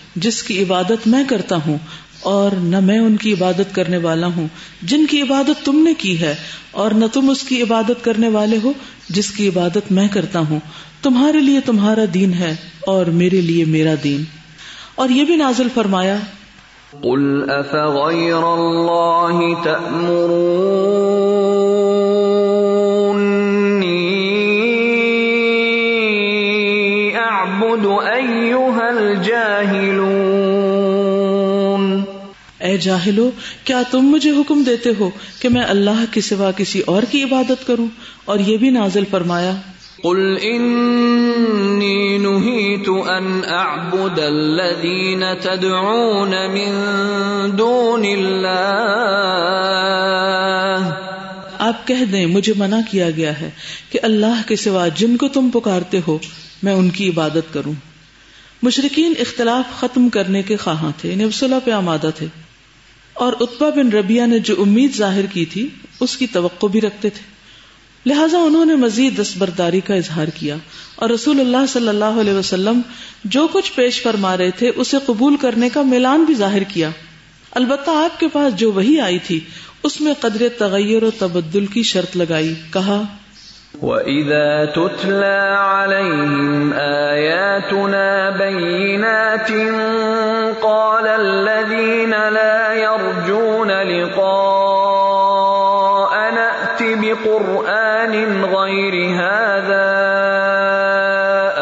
جس 0.15 0.43
کی 0.43 0.63
عبادت 0.63 1.07
میں 1.07 1.23
کرتا 1.27 1.55
ہوں 1.67 1.77
اور 2.21 2.51
نہ 2.51 2.79
میں 2.79 2.99
ان 2.99 3.17
کی 3.17 3.33
عبادت 3.33 3.75
کرنے 3.75 3.97
والا 3.97 4.27
ہوں، 4.27 4.47
جن 4.81 5.05
کی 5.05 5.21
عبادت 5.21 5.65
تم 5.65 5.83
نے 5.83 5.93
کی 5.93 6.21
ہے، 6.21 6.35
اور 6.71 6.91
نہ 6.91 7.05
تم 7.13 7.29
اس 7.29 7.43
کی 7.43 7.61
عبادت 7.61 8.03
کرنے 8.03 8.27
والے 8.27 8.57
ہو 8.63 8.73
جس 9.09 9.31
کی 9.31 9.47
عبادت 9.47 9.91
میں 9.91 10.07
کرتا 10.07 10.39
ہوں۔ 10.39 10.59
تمہارے 11.01 11.39
لیے 11.39 11.59
تمہارا 11.59 12.01
دین 12.13 12.33
ہے 12.33 12.55
اور 12.87 13.05
میرے 13.05 13.41
لیے 13.41 13.65
میرا 13.65 13.93
دین۔ 14.03 14.23
اور 14.95 15.09
یہ 15.09 15.23
بھی 15.23 15.35
نازل 15.35 15.67
فرمایا، 15.73 16.17
قل 17.01 17.49
جاہلو 32.81 33.29
کیا 33.63 33.81
تم 33.91 34.05
مجھے 34.05 34.29
حکم 34.29 34.63
دیتے 34.63 34.89
ہو 34.99 35.09
کہ 35.39 35.49
میں 35.49 35.63
اللہ 35.63 36.03
کے 36.11 36.21
سوا 36.21 36.51
کسی 36.51 36.79
اور 36.85 37.03
کی 37.11 37.23
عبادت 37.23 37.67
کروں؟ 37.67 37.87
اور 38.25 38.39
یہ 38.39 38.57
بھی 38.57 38.69
نازل 38.69 39.05
فرمایا 39.09 39.53
قل 40.03 40.37
انی 40.41 42.17
نہیت 42.17 42.89
ان 42.89 43.41
اعبد 43.47 44.19
الذین 44.19 45.23
تدعون 45.41 46.33
من 46.53 46.71
دون 47.57 48.05
اللہ 48.05 49.21
آپ 51.59 51.87
کہہ 51.87 52.05
دیں 52.11 52.25
مجھے 52.25 52.53
منع 52.57 52.79
کیا 52.91 53.09
گیا 53.09 53.39
ہے 53.41 53.49
کہ 53.89 53.99
اللہ 54.03 54.41
کے 54.47 54.55
سوا 54.55 54.87
جن 54.95 55.17
کو 55.17 55.27
تم 55.27 55.49
پکارتے 55.53 55.99
ہو 56.07 56.17
میں 56.63 56.73
ان 56.73 56.89
کی 56.89 57.09
عبادت 57.09 57.53
کروں۔ 57.53 57.73
مشرقین 58.63 59.13
اختلاف 59.19 59.79
ختم 59.79 60.09
کرنے 60.09 60.41
کے 60.41 60.55
خواہاں 60.55 60.91
تھے 60.97 61.11
یعنی 61.11 61.31
صلح 61.33 61.59
پہ 61.63 61.71
آمادہ 61.71 62.09
تھے۔ 62.17 62.27
اور 63.13 63.33
اتبا 63.39 63.69
بن 63.69 63.89
ربیہ 63.89 64.25
نے 64.25 64.39
جو 64.39 64.55
امید 64.57 64.95
ظاہر 64.95 65.25
کی 65.25 65.45
تھی، 65.45 65.69
اس 65.99 66.17
کی 66.17 66.27
توقع 66.27 66.67
بھی 66.67 66.81
رکھتے 66.81 67.09
تھے۔ 67.09 67.31
لہٰذا 68.05 68.37
انہوں 68.37 68.65
نے 68.65 68.75
مزید 68.75 69.21
دستبرداری 69.21 69.79
کا 69.79 69.95
اظہار 69.95 70.27
کیا 70.35 70.55
اور 70.95 71.09
رسول 71.09 71.39
اللہ 71.39 71.65
صلی 71.67 71.87
اللہ 71.87 72.05
علیہ 72.05 72.33
وسلم 72.33 72.81
جو 73.23 73.47
کچھ 73.53 73.71
پیش 73.75 74.03
فرما 74.03 74.37
رہے 74.37 74.51
تھے، 74.51 74.71
اسے 74.75 74.97
قبول 75.05 75.35
کرنے 75.35 75.69
کا 75.69 75.81
میلان 75.81 76.23
بھی 76.23 76.33
ظاہر 76.33 76.63
کیا۔ 76.63 76.89
البتہ 77.51 77.89
آپ 77.89 78.19
کے 78.19 78.27
پاس 78.27 78.55
جو 78.55 78.71
وہی 78.71 78.99
آئی 78.99 79.19
تھی، 79.19 79.39
اس 79.83 80.01
میں 80.01 80.13
قدر 80.19 80.47
تغیر 80.57 81.03
و 81.03 81.11
تبدل 81.11 81.65
کی 81.65 81.83
شرط 81.83 82.17
لگائی۔ 82.17 82.53
کہا، 82.73 83.01
وَإِذَا 83.81 84.65
تُتْلَى 84.65 85.39
عَلَيْهِمْ 85.57 86.73
آيَاتُنَا 86.73 88.29
بَيِّنَاتٍ 88.29 89.55
قَالَ 90.61 91.09
الَّذِينَ 91.09 92.15
لَا 92.29 92.50
يَرْجُونَ 92.75 93.71
لِقَاءَنَا 93.71 94.41
ائْتِ 96.41 96.83
بِقُرْآنٍ 96.95 98.13
غَيْرِ 98.43 99.11
هَذَا 99.11 99.97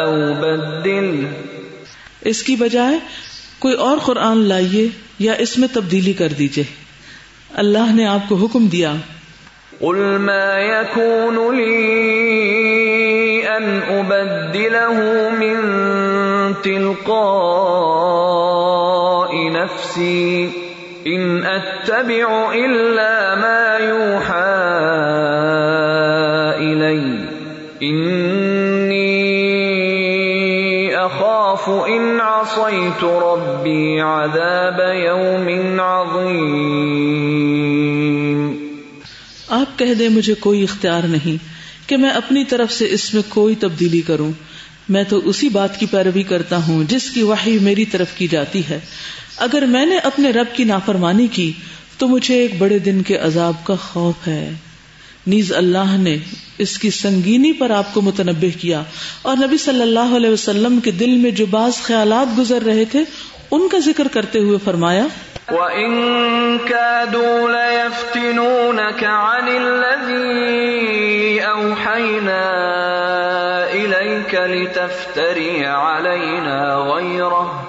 أَوْ 0.05 0.33
بَدِّلْهُ 0.35 1.27
اس 2.21 2.43
کی 2.43 2.55
بجائے 2.55 2.99
کوئی 3.59 3.73
اور 3.73 3.97
قرآن 3.97 4.37
لائیے 4.37 4.87
یا 5.19 5.33
اس 5.33 5.57
میں 5.57 5.67
تبدیلی 5.73 6.13
کر 6.13 6.27
دیجیے۔ 6.27 6.63
اللہ 7.53 7.93
نے 7.93 8.07
آپ 8.07 8.29
کو 8.29 8.35
حکم 8.35 8.67
دیا۔ 8.67 8.93
قل 9.79 10.17
ما 10.17 10.59
يكون 10.59 11.55
لي 11.55 12.19
ان 13.41 13.79
ابدله 13.87 15.01
من 15.39 15.73
تلقاء 16.63 17.23
نفسي۔ 19.33 20.49
ان 21.11 21.41
اتبع 21.45 22.51
الا 22.53 23.35
ما 23.35 23.77
يوحى 23.85 24.59
الي 26.71 27.09
انی 27.89 29.09
اخاف 30.95 31.69
ان 31.69 32.21
عصيت 32.21 33.03
ربي 33.03 33.99
عذاب 33.99 34.79
يوم 34.93 35.79
عظيم. 35.79 36.69
آپ 39.49 39.79
کہہ 39.79 39.93
دیں 39.93 40.09
مجھے 40.09 40.33
کوئی 40.33 40.63
اختیار 40.63 41.01
نہیں 41.03 41.37
کہ 41.89 41.97
میں 41.97 42.09
اپنی 42.09 42.45
طرف 42.45 42.71
سے 42.71 42.85
اس 42.89 43.13
میں 43.13 43.23
کوئی 43.29 43.55
تبدیلی 43.55 44.01
کروں۔ 44.01 44.31
میں 44.89 45.03
تو 45.09 45.21
اسی 45.23 45.49
بات 45.49 45.79
کی 45.79 45.85
پیروی 45.85 46.23
کرتا 46.23 46.57
ہوں 46.67 46.83
جس 46.83 47.09
کی 47.09 47.23
وحی 47.23 47.57
میری 47.61 47.85
طرف 47.85 48.07
کی 48.15 48.27
جاتی 48.27 48.61
ہے۔ 48.69 48.79
اگر 49.39 49.61
میں 49.61 49.85
نے 49.85 49.97
اپنے 49.97 50.31
رب 50.31 50.55
کی 50.55 50.63
نافرمانی 50.63 51.27
کی 51.27 51.51
تو 51.97 52.07
مجھے 52.07 52.35
ایک 52.35 52.57
بڑے 52.57 52.79
دن 52.79 53.01
کے 53.01 53.17
عذاب 53.17 53.53
کا 53.63 53.75
خوف 53.75 54.27
ہے۔ 54.27 54.51
نیز 55.27 55.53
اللہ 55.53 55.97
نے 55.97 56.17
اس 56.57 56.79
کی 56.79 56.89
سنگینی 56.89 57.53
پر 57.53 57.69
آپ 57.69 57.93
کو 57.93 58.01
متنبع 58.01 58.59
کیا۔ 58.59 58.83
اور 59.21 59.37
نبی 59.37 59.57
صلی 59.57 59.81
اللہ 59.81 60.15
علیہ 60.15 60.29
وسلم 60.29 60.79
کے 60.79 60.91
دل 60.91 61.09
میں 61.09 61.31
جو 61.31 61.45
بعض 61.45 61.73
خیالات 61.73 62.39
گزر 62.39 62.61
رہے 62.61 62.85
تھے، 62.85 63.03
ان 63.51 63.67
کا 63.67 63.77
ذکر 63.79 64.07
کرتے 64.07 64.39
ہوئے 64.39 64.57
فرمایا، 64.63 65.07
وَإِن 65.51 65.91
كَادُوا 66.65 67.51
لَيَفْتِنُونَكَ 67.51 69.05
عَنِ 69.05 69.49
الَّذِي 69.55 71.39
أَوْحَيْنَا 71.39 72.43
إِلَيْكَ 73.71 74.37
لِتَفْتَرِيَ 74.47 75.65
عَلَيْنَا 75.65 76.79
غَيْرَهُ 76.95 77.68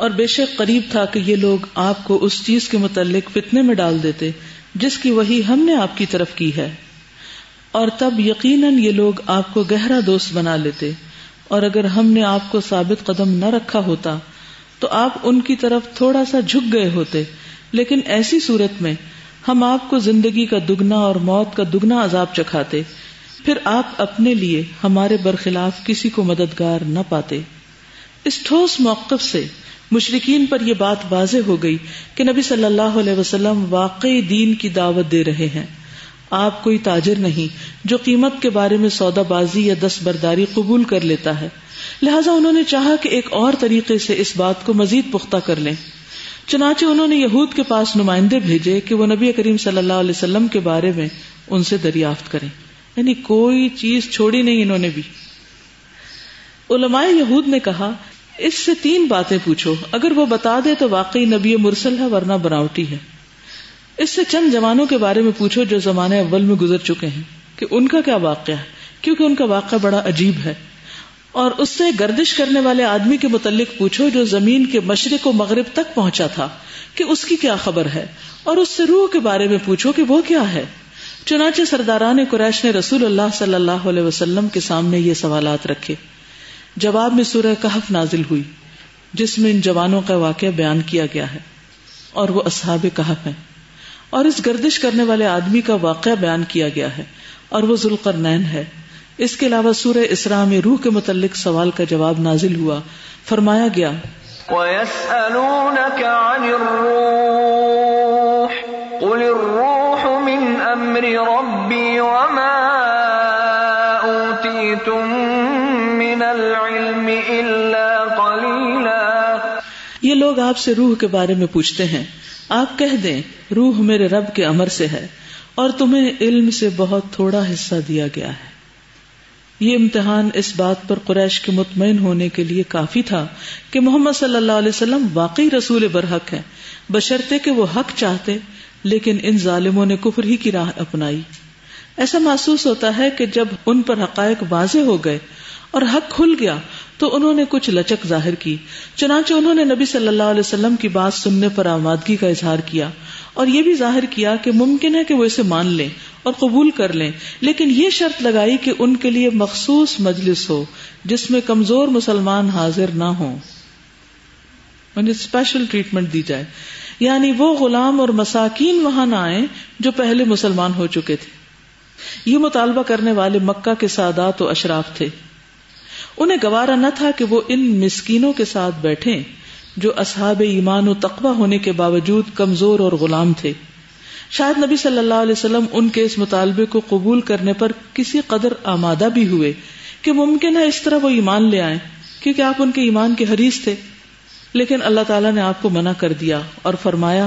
اور 0.00 0.10
بے 0.10 0.26
شک 0.26 0.56
قریب 0.56 0.82
تھا 0.90 1.04
کہ 1.04 1.18
یہ 1.18 1.36
لوگ 1.36 1.58
آپ 1.74 2.04
کو 2.04 2.24
اس 2.24 2.44
چیز 2.46 2.68
کے 2.68 2.78
متعلق 2.78 3.30
فتنے 3.30 3.62
میں 3.62 3.74
ڈال 3.74 4.02
دیتے 4.02 4.30
جس 4.74 4.98
کی 4.98 5.10
وہی 5.10 5.42
ہم 5.48 5.58
نے 5.58 5.74
آپ 5.74 5.98
کی 5.98 6.06
طرف 6.06 6.34
کی 6.34 6.56
ہے۔ 6.56 6.74
اور 7.72 7.88
تب 7.98 8.20
یقیناً 8.20 8.78
یہ 8.78 8.90
لوگ 8.90 9.12
آپ 9.26 9.54
کو 9.54 9.62
گہرا 9.62 10.00
دوست 10.06 10.32
بنا 10.32 10.56
لیتے۔ 10.56 10.90
اور 11.48 11.62
اگر 11.62 11.84
ہم 11.84 12.06
نے 12.06 12.22
آپ 12.22 12.52
کو 12.52 12.60
ثابت 12.60 13.06
قدم 13.06 13.28
نہ 13.28 13.44
رکھا 13.44 13.78
ہوتا 13.78 14.18
تو 14.78 14.88
آپ 14.88 15.18
ان 15.22 15.40
کی 15.40 15.56
طرف 15.56 15.96
تھوڑا 15.96 16.24
سا 16.24 16.40
جھک 16.40 16.72
گئے 16.72 16.90
ہوتے۔ 16.90 17.22
لیکن 17.72 18.00
ایسی 18.04 18.40
صورت 18.40 18.82
میں 18.82 18.94
ہم 19.48 19.64
آپ 19.64 19.90
کو 19.90 19.98
زندگی 19.98 20.46
کا 20.46 20.58
دگنا 20.68 20.96
اور 20.96 21.14
موت 21.14 21.56
کا 21.56 21.62
دگنا 21.72 22.04
عذاب 22.04 22.34
چکھاتے۔ 22.34 22.82
پھر 23.44 23.58
آپ 23.64 23.86
اپنے 23.98 24.34
لیے 24.34 24.64
ہمارے 24.84 25.16
برخلاف 25.22 25.84
کسی 25.84 26.08
کو 26.08 26.24
مددگار 26.24 26.78
نہ 26.80 27.00
پاتے۔ 27.08 27.40
اس 28.24 28.38
ٹھوس 28.42 28.80
موقف 28.80 29.22
سے 29.22 29.46
مشرقین 29.90 30.46
پر 30.46 30.60
یہ 30.60 30.74
بات 30.78 30.96
واضح 31.10 31.36
ہو 31.46 31.62
گئی 31.62 31.76
کہ 32.14 32.24
نبی 32.24 32.42
صلی 32.42 32.64
اللہ 32.64 32.82
علیہ 32.82 33.12
وسلم 33.12 33.64
واقعی 33.74 34.20
دین 34.20 34.54
کی 34.54 34.68
دعوت 34.68 35.10
دے 35.10 35.24
رہے 35.24 35.48
ہیں۔ 35.54 35.66
آپ 36.30 36.64
کوئی 36.64 36.78
تاجر 36.78 37.14
نہیں 37.18 37.56
جو 37.84 37.96
قیمت 37.96 38.32
کے 38.42 38.50
بارے 38.50 38.76
میں 38.76 38.88
سودا 38.88 39.22
بازی 39.22 39.66
یا 39.66 39.74
دس 39.82 39.98
برداری 40.02 40.46
قبول 40.54 40.84
کر 40.84 41.00
لیتا 41.00 41.40
ہے۔ 41.40 41.48
لہٰذا 42.02 42.32
انہوں 42.32 42.52
نے 42.52 42.62
چاہا 42.62 42.96
کہ 43.02 43.08
ایک 43.08 43.32
اور 43.32 43.52
طریقے 43.58 43.98
سے 43.98 44.14
اس 44.18 44.36
بات 44.36 44.66
کو 44.66 44.74
مزید 44.74 45.12
پختہ 45.12 45.36
کر 45.36 45.56
لیں۔ 45.56 45.72
چنانچہ 46.46 46.84
انہوں 46.84 47.06
نے 47.06 47.16
یہود 47.16 47.54
کے 47.54 47.62
پاس 47.62 47.96
نمائندے 47.96 48.38
بھیجے 48.38 48.80
کہ 48.80 48.94
وہ 48.94 49.06
نبی 49.06 49.32
کریم 49.32 49.56
صلی 49.56 49.78
اللہ 49.78 49.92
علیہ 49.92 50.10
وسلم 50.10 50.48
کے 50.48 50.60
بارے 50.60 50.92
میں 50.96 51.08
ان 51.50 51.64
سے 51.64 51.76
دریافت 51.76 52.32
کریں۔ 52.32 52.48
یعنی 52.96 53.14
کوئی 53.14 53.68
چیز 53.68 54.10
چھوڑی 54.10 54.42
نہیں 54.42 54.62
انہوں 54.62 54.78
نے 54.78 54.88
بھی۔ 54.88 55.02
علماء 56.70 57.04
یہود 57.04 57.48
نے 57.48 57.58
کہا 57.58 57.92
اس 58.40 58.58
سے 58.58 58.72
تین 58.82 59.06
باتیں 59.06 59.38
پوچھو۔ 59.44 59.74
اگر 59.92 60.12
وہ 60.12 60.26
بتا 60.26 60.60
دے 60.64 60.74
تو 60.78 60.90
واقعی 60.90 61.24
نبی 61.24 61.56
مرسل 61.56 61.98
ہے، 61.98 62.06
ورنہ 62.06 62.32
بناوٹی 62.32 62.90
ہے۔ 62.90 62.96
اس 63.96 64.10
سے 64.10 64.22
چند 64.28 64.52
جوانوں 64.52 64.86
کے 64.86 64.98
بارے 64.98 65.22
میں 65.22 65.32
پوچھو 65.38 65.64
جو 65.64 65.78
زمانے 65.78 66.20
اول 66.20 66.42
میں 66.42 66.54
گزر 66.54 66.76
چکے 66.76 67.06
ہیں 67.06 67.22
کہ 67.56 67.66
ان 67.70 67.88
کا 67.88 68.00
کیا 68.00 68.16
واقعہ 68.16 68.54
ہے، 68.54 68.62
کیونکہ 69.02 69.22
ان 69.22 69.34
کا 69.34 69.44
واقعہ 69.44 69.78
بڑا 69.82 70.02
عجیب 70.04 70.34
ہے۔ 70.44 70.54
اور 71.32 71.50
اس 71.58 71.68
سے 71.68 71.84
گردش 72.00 72.34
کرنے 72.34 72.60
والے 72.60 72.84
آدمی 72.84 73.16
کے 73.16 73.28
متعلق 73.28 73.78
پوچھو 73.78 74.08
جو 74.08 74.24
زمین 74.24 74.66
کے 74.66 74.80
مشرق 74.80 75.26
و 75.26 75.32
مغرب 75.32 75.64
تک 75.72 75.94
پہنچا 75.94 76.26
تھا 76.26 76.48
کہ 76.94 77.04
اس 77.04 77.24
کی 77.24 77.36
کیا 77.36 77.56
خبر 77.56 77.86
ہے۔ 77.86 78.06
اور 78.42 78.56
اس 78.56 78.68
سے 78.68 78.82
روح 78.84 79.08
کے 79.12 79.18
بارے 79.18 79.48
میں 79.48 79.58
پوچھو 79.64 79.92
کہ 79.92 80.02
وہ 80.02 80.22
کیا 80.22 80.52
ہے۔ 80.52 80.64
چنانچہ 81.24 81.62
سرداران 81.70 82.18
قریش 82.30 82.64
نے 82.64 82.70
رسول 82.70 83.04
اللہ 83.04 83.36
صلی 83.38 83.54
اللہ 83.54 83.70
علیہ 83.70 84.02
وسلم 84.02 84.48
کے 84.48 84.60
سامنے 84.60 84.98
یہ 84.98 85.14
سوالات 85.14 85.66
رکھے۔ 85.66 85.94
جواب 86.76 87.14
میں 87.14 87.24
سورہ 87.24 87.62
کہف 87.62 87.90
نازل 87.90 88.22
ہوئی، 88.30 88.42
جس 89.12 89.38
میں 89.38 89.50
ان 89.50 89.60
جوانوں 89.60 90.02
کا 90.06 90.16
واقعہ 90.16 90.48
بیان 90.48 90.80
کیا 90.80 91.06
گیا 91.14 91.34
ہے، 91.34 91.38
اور 92.12 92.28
وہ 92.28 92.42
اصحاب 92.46 92.86
کہف 92.94 93.26
ہیں۔ 93.26 93.32
اور 94.10 94.24
اس 94.24 94.46
گردش 94.46 94.78
کرنے 94.78 95.02
والے 95.02 95.26
آدمی 95.26 95.60
کا 95.60 95.74
واقعہ 95.74 96.12
بیان 96.20 96.44
کیا 96.48 96.68
گیا 96.68 96.98
ہے، 96.98 97.04
اور 97.48 97.62
وہ 97.62 97.76
ذوالقر 97.76 98.14
ہے۔ 98.26 98.64
اس 99.18 99.36
کے 99.36 99.46
علاوہ 99.46 99.72
سورہ 99.72 100.04
اسراء 100.10 100.44
میں 100.44 100.60
روح 100.60 100.78
کے 100.82 100.90
متعلق 100.90 101.36
سوال 101.36 101.70
کا 101.70 101.84
جواب 101.84 102.20
نازل 102.20 102.56
ہوا۔ 102.56 102.80
فرمایا 103.28 103.66
گیا، 103.76 103.90
وَيَسْأَلُونَكَ 104.48 106.04
عَنِ 106.04 106.52
الرُّوحِ 106.52 107.89
لوگ 120.30 120.38
آپ 120.38 120.58
سے 120.58 120.74
روح 120.74 120.94
کے 120.94 121.06
بارے 121.06 121.34
میں 121.34 121.46
پوچھتے 121.52 121.84
ہیں۔ 121.84 122.04
آپ 122.48 122.78
کہہ 122.78 122.96
دیں، 122.96 123.22
روح 123.54 123.80
میرے 123.80 124.06
رب 124.06 124.34
کے 124.34 124.44
امر 124.44 124.66
سے 124.66 124.86
ہے 124.86 125.06
اور 125.54 125.70
تمہیں 125.70 126.10
علم 126.20 126.50
سے 126.50 126.68
بہت 126.76 127.02
تھوڑا 127.12 127.52
حصہ 127.52 127.74
دیا 127.88 128.06
گیا 128.16 128.28
ہے۔ 128.28 128.50
یہ 129.60 129.76
امتحان 129.76 130.30
اس 130.34 130.52
بات 130.56 130.88
پر 130.88 130.98
قریش 130.98 131.40
کے 131.40 131.52
مطمئن 131.52 131.98
ہونے 131.98 132.28
کے 132.28 132.44
لیے 132.44 132.62
کافی 132.68 133.02
تھا 133.02 133.26
کہ 133.70 133.80
محمد 133.80 134.12
صلی 134.12 134.36
اللہ 134.36 134.52
علیہ 134.52 134.68
وسلم 134.68 135.06
واقعی 135.12 135.48
رسول 135.58 135.88
برحق 135.88 136.32
ہے 136.32 136.42
بشرطے 136.88 137.38
کہ 137.38 137.50
وہ 137.50 137.66
حق 137.76 137.90
چاہتے، 137.96 138.38
لیکن 138.84 139.18
ان 139.22 139.38
ظالموں 139.38 139.86
نے 139.86 139.96
کفر 139.96 140.24
ہی 140.24 140.36
کی 140.36 140.52
راہ 140.52 140.70
اپنائی۔ 140.76 141.20
ایسا 141.96 142.18
محسوس 142.18 142.66
ہوتا 142.66 142.98
ہے 142.98 143.10
کہ 143.10 143.26
جب 143.26 143.48
ان 143.66 143.82
پر 143.82 144.02
حقائق 144.02 144.44
واضح 144.48 144.78
ہو 144.78 145.04
گئے 145.04 145.18
اور 145.70 145.82
حق 145.82 146.10
کھل 146.10 146.34
گیا 146.40 146.56
تو 147.00 147.16
انہوں 147.16 147.34
نے 147.34 147.44
کچھ 147.48 147.70
لچک 147.70 148.06
ظاہر 148.06 148.34
کی۔ 148.34 148.56
چنانچہ 148.96 149.34
انہوں 149.34 149.54
نے 149.54 149.64
نبی 149.64 149.84
صلی 149.84 150.08
اللہ 150.08 150.22
علیہ 150.22 150.40
وسلم 150.40 150.76
کی 150.76 150.88
بات 150.88 151.14
سننے 151.14 151.48
پر 151.48 151.66
آمادگی 151.66 152.16
کا 152.16 152.26
اظہار 152.26 152.58
کیا 152.58 152.90
اور 153.34 153.46
یہ 153.46 153.62
بھی 153.62 153.74
ظاہر 153.74 154.04
کیا 154.10 154.36
کہ 154.36 154.52
ممکن 154.52 154.94
ہے 154.94 155.04
کہ 155.04 155.14
وہ 155.14 155.24
اسے 155.24 155.42
مان 155.42 155.66
لیں 155.66 155.88
اور 156.22 156.32
قبول 156.32 156.70
کر 156.70 156.92
لیں، 156.92 157.10
لیکن 157.40 157.70
یہ 157.70 157.90
شرط 157.90 158.22
لگائی 158.22 158.56
کہ 158.56 158.72
ان 158.78 158.96
کے 158.96 159.10
لیے 159.10 159.30
مخصوص 159.30 159.96
مجلس 159.98 160.50
ہو 160.50 160.64
جس 161.04 161.30
میں 161.30 161.40
کمزور 161.46 161.88
مسلمان 161.88 162.48
حاضر 162.48 162.86
نہ 162.94 163.04
ہوں۔ 163.04 163.38
یعنی 164.96 165.10
اسپیشل 165.10 165.64
ٹریٹمنٹ 165.70 166.12
دی 166.12 166.22
جائے۔ 166.22 166.44
یعنی 167.00 167.32
وہ 167.38 167.54
غلام 167.54 168.00
اور 168.00 168.08
مساکین 168.08 168.86
وہاں 168.86 169.06
نہ 169.06 169.16
آئے 169.16 169.40
جو 169.80 169.92
پہلے 169.92 170.24
مسلمان 170.24 170.72
ہو 170.74 170.86
چکے 170.86 171.16
تھے۔ 171.16 171.30
یہ 172.30 172.38
مطالبہ 172.38 172.82
کرنے 172.82 173.12
والے 173.12 173.38
مکہ 173.38 173.74
کے 173.74 173.88
سادات 173.88 174.42
و 174.42 174.48
اشراف 174.48 174.84
تھے۔ 174.94 175.08
انہیں 176.20 176.38
گوارا 176.42 176.74
نہ 176.74 176.86
تھا 176.94 177.10
کہ 177.16 177.24
وہ 177.24 177.40
ان 177.48 177.80
مسکینوں 177.80 178.32
کے 178.32 178.44
ساتھ 178.44 178.74
بیٹھے 178.80 179.22
جو 179.76 179.92
اصحاب 179.96 180.40
ایمان 180.40 180.88
و 180.88 180.94
تقوی 180.94 181.34
ہونے 181.36 181.58
کے 181.58 181.72
باوجود 181.72 182.24
کمزور 182.34 182.80
اور 182.80 182.92
غلام 182.92 183.32
تھے۔ 183.32 183.52
شاید 184.30 184.64
نبی 184.64 184.76
صلی 184.76 184.98
اللہ 184.98 185.14
علیہ 185.14 185.32
وسلم 185.32 185.64
ان 185.72 185.88
کے 185.88 186.02
اس 186.02 186.18
مطالبے 186.18 186.66
کو 186.66 186.80
قبول 186.88 187.20
کرنے 187.20 187.52
پر 187.52 187.72
کسی 187.94 188.20
قدر 188.26 188.52
آمادہ 188.64 189.08
بھی 189.14 189.28
ہوئے 189.28 189.52
کہ 190.02 190.12
ممکن 190.12 190.56
ہے 190.56 190.64
اس 190.64 190.82
طرح 190.82 190.98
وہ 191.02 191.08
ایمان 191.08 191.50
لے 191.50 191.60
آئے 191.60 191.78
کیونکہ 192.20 192.42
آپ 192.42 192.54
ان 192.58 192.72
کے 192.72 192.80
ایمان 192.80 193.14
کے 193.14 193.24
حریث 193.30 193.60
تھے۔ 193.60 193.74
لیکن 194.52 194.82
اللہ 194.82 195.00
تعالیٰ 195.06 195.32
نے 195.32 195.40
آپ 195.40 195.62
کو 195.62 195.70
منع 195.70 195.92
کر 195.92 196.12
دیا 196.12 196.40
اور 196.62 196.74
فرمایا 196.82 197.26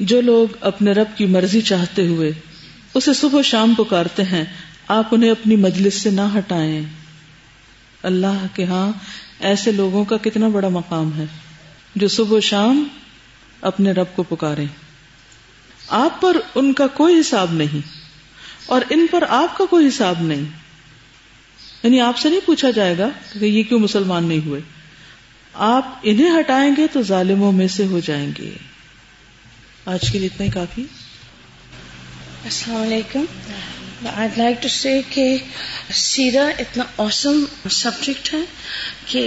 جو 0.00 0.20
لوگ 0.20 0.56
اپنے 0.60 0.92
رب 0.92 1.16
کی 1.16 1.26
مرضی 1.26 1.60
چاہتے 1.60 2.06
ہوئے 2.06 2.32
اسے 2.94 3.12
صبح 3.12 3.38
و 3.38 3.42
شام 3.42 3.74
پکارتے 3.74 4.22
ہیں، 4.22 4.44
آپ 4.88 5.08
انہیں 5.10 5.30
اپنی 5.30 5.56
مجلس 5.56 5.94
سے 5.94 6.10
نہ 6.10 6.20
ہٹائیں۔ 6.38 6.82
اللہ 8.02 8.46
کے 8.54 8.64
ہاں 8.64 8.92
ایسے 9.40 9.72
لوگوں 9.72 10.04
کا 10.04 10.16
کتنا 10.16 10.48
بڑا 10.48 10.68
مقام 10.68 11.10
ہے 11.16 11.24
جو 11.96 12.08
صبح 12.08 12.36
و 12.36 12.40
شام 12.40 12.84
اپنے 13.60 13.92
رب 13.92 14.06
کو 14.14 14.22
پکارے 14.22 14.64
آپ 15.88 16.20
پر 16.20 16.36
ان 16.54 16.72
کا 16.72 16.86
کوئی 16.86 17.20
حساب 17.20 17.52
نہیں 17.52 17.88
اور 18.66 18.80
ان 18.90 19.06
پر 19.10 19.24
آپ 19.28 19.58
کا 19.58 19.64
کوئی 19.64 19.88
حساب 19.88 20.14
نہیں۔ 20.20 20.44
یعنی 21.82 22.00
آپ 22.00 22.18
سے 22.18 22.28
نہیں 22.28 22.40
پوچھا 22.46 22.70
جائے 22.70 22.98
گا 22.98 23.08
کہ 23.32 23.44
یہ 23.44 23.62
کیوں 23.62 23.80
مسلمان 23.80 24.24
نہیں 24.24 24.46
ہوئے۔ 24.46 24.60
آپ 25.54 25.98
انہیں 26.02 26.40
ہٹائیں 26.40 26.72
گے 26.76 26.86
تو 26.92 27.02
ظالموں 27.02 27.52
میں 27.52 27.68
سے 27.68 27.86
ہو 27.86 28.00
جائیں 28.00 28.32
گے۔ 28.38 28.50
آج 29.88 30.00
کے 30.12 30.18
لیے 30.18 30.28
اتنا 30.34 30.46
ہی 30.46 30.50
کافی۔ 30.50 30.82
السلام 32.44 32.82
علیکم۔ 32.82 33.24
آئی 34.16 34.28
لائک 34.36 34.62
ٹو 34.62 34.68
سے 34.68 35.00
کہ 35.10 35.36
سیرا 35.94 36.46
اتنا 36.58 36.84
اوسم 36.96 37.44
سبجیکٹ 37.70 38.34
ہے 38.34 38.38
کہ 39.06 39.20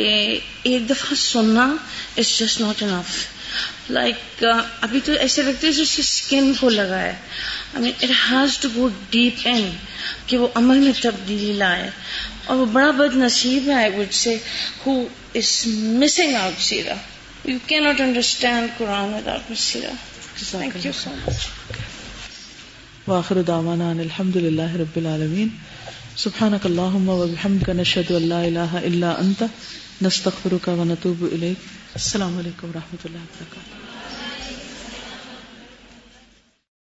ایک 0.64 0.90
دفعہ 0.90 1.16
سننا 1.16 1.76
is 2.18 2.40
just 2.40 2.62
not 2.62 2.84
enough 2.84 3.26
like 3.92 4.46
ابھی 4.82 5.00
تو 5.06 5.12
ایسے 5.12 5.42
لگتے 5.42 5.68
ہیں 5.68 5.74
جس 5.74 5.96
کی 5.96 6.02
اسکن 6.02 6.54
کو 6.60 6.70
لگا 6.70 7.00
ہے۔ 7.00 7.14
I 7.74 7.84
mean 7.84 7.92
it 8.02 8.32
has 8.32 8.58
to 8.58 8.70
go 8.76 8.90
deep 9.10 9.34
in 9.44 9.76
کہ 10.26 10.38
وہ 10.38 10.48
عمل 10.56 10.78
میں 10.78 10.92
تبدیلی 11.02 11.54
لائے۔ 11.54 11.90
اور 12.46 12.58
وہ 12.58 12.66
بڑا 12.66 12.92
بد 12.92 13.16
نصیب 13.16 13.70
ہے 13.70 13.74
I 13.74 13.92
would 13.92 14.14
say 14.14 14.36
who 14.88 15.08
is 15.36 15.68
missing 15.68 16.36
out 16.36 16.62
Sierra. 16.62 16.94
You 17.46 17.58
can 17.68 17.80
not 17.80 18.02
understand 18.02 18.70
Quran 18.78 19.14
with 19.14 19.58
سیرا۔ 19.58 19.92
واخر 23.08 23.42
دعوانا 23.42 23.90
ان 23.90 24.00
الحمد 24.00 24.36
للہ 24.36 24.76
رب 24.76 24.96
العالمین۔ 24.96 25.48
سبحانک 26.16 26.66
اللہم 26.66 27.10
و 27.10 27.28
بحمدک 27.28 27.70
نشہد 27.70 28.12
ان 28.12 28.28
لا 28.28 28.42
الہ 28.42 28.74
الا 28.74 29.12
انت۔ 29.12 29.44
نستغفرک 30.02 30.68
و 30.68 30.84
نتوب 30.84 31.24
الیک۔ 31.32 31.58
السلام 31.94 32.38
علیکم 32.38 32.70
و 32.70 32.72
رحمۃ 32.76 32.98
اللہ 33.04 33.18
وبرکاتہ 33.18 33.81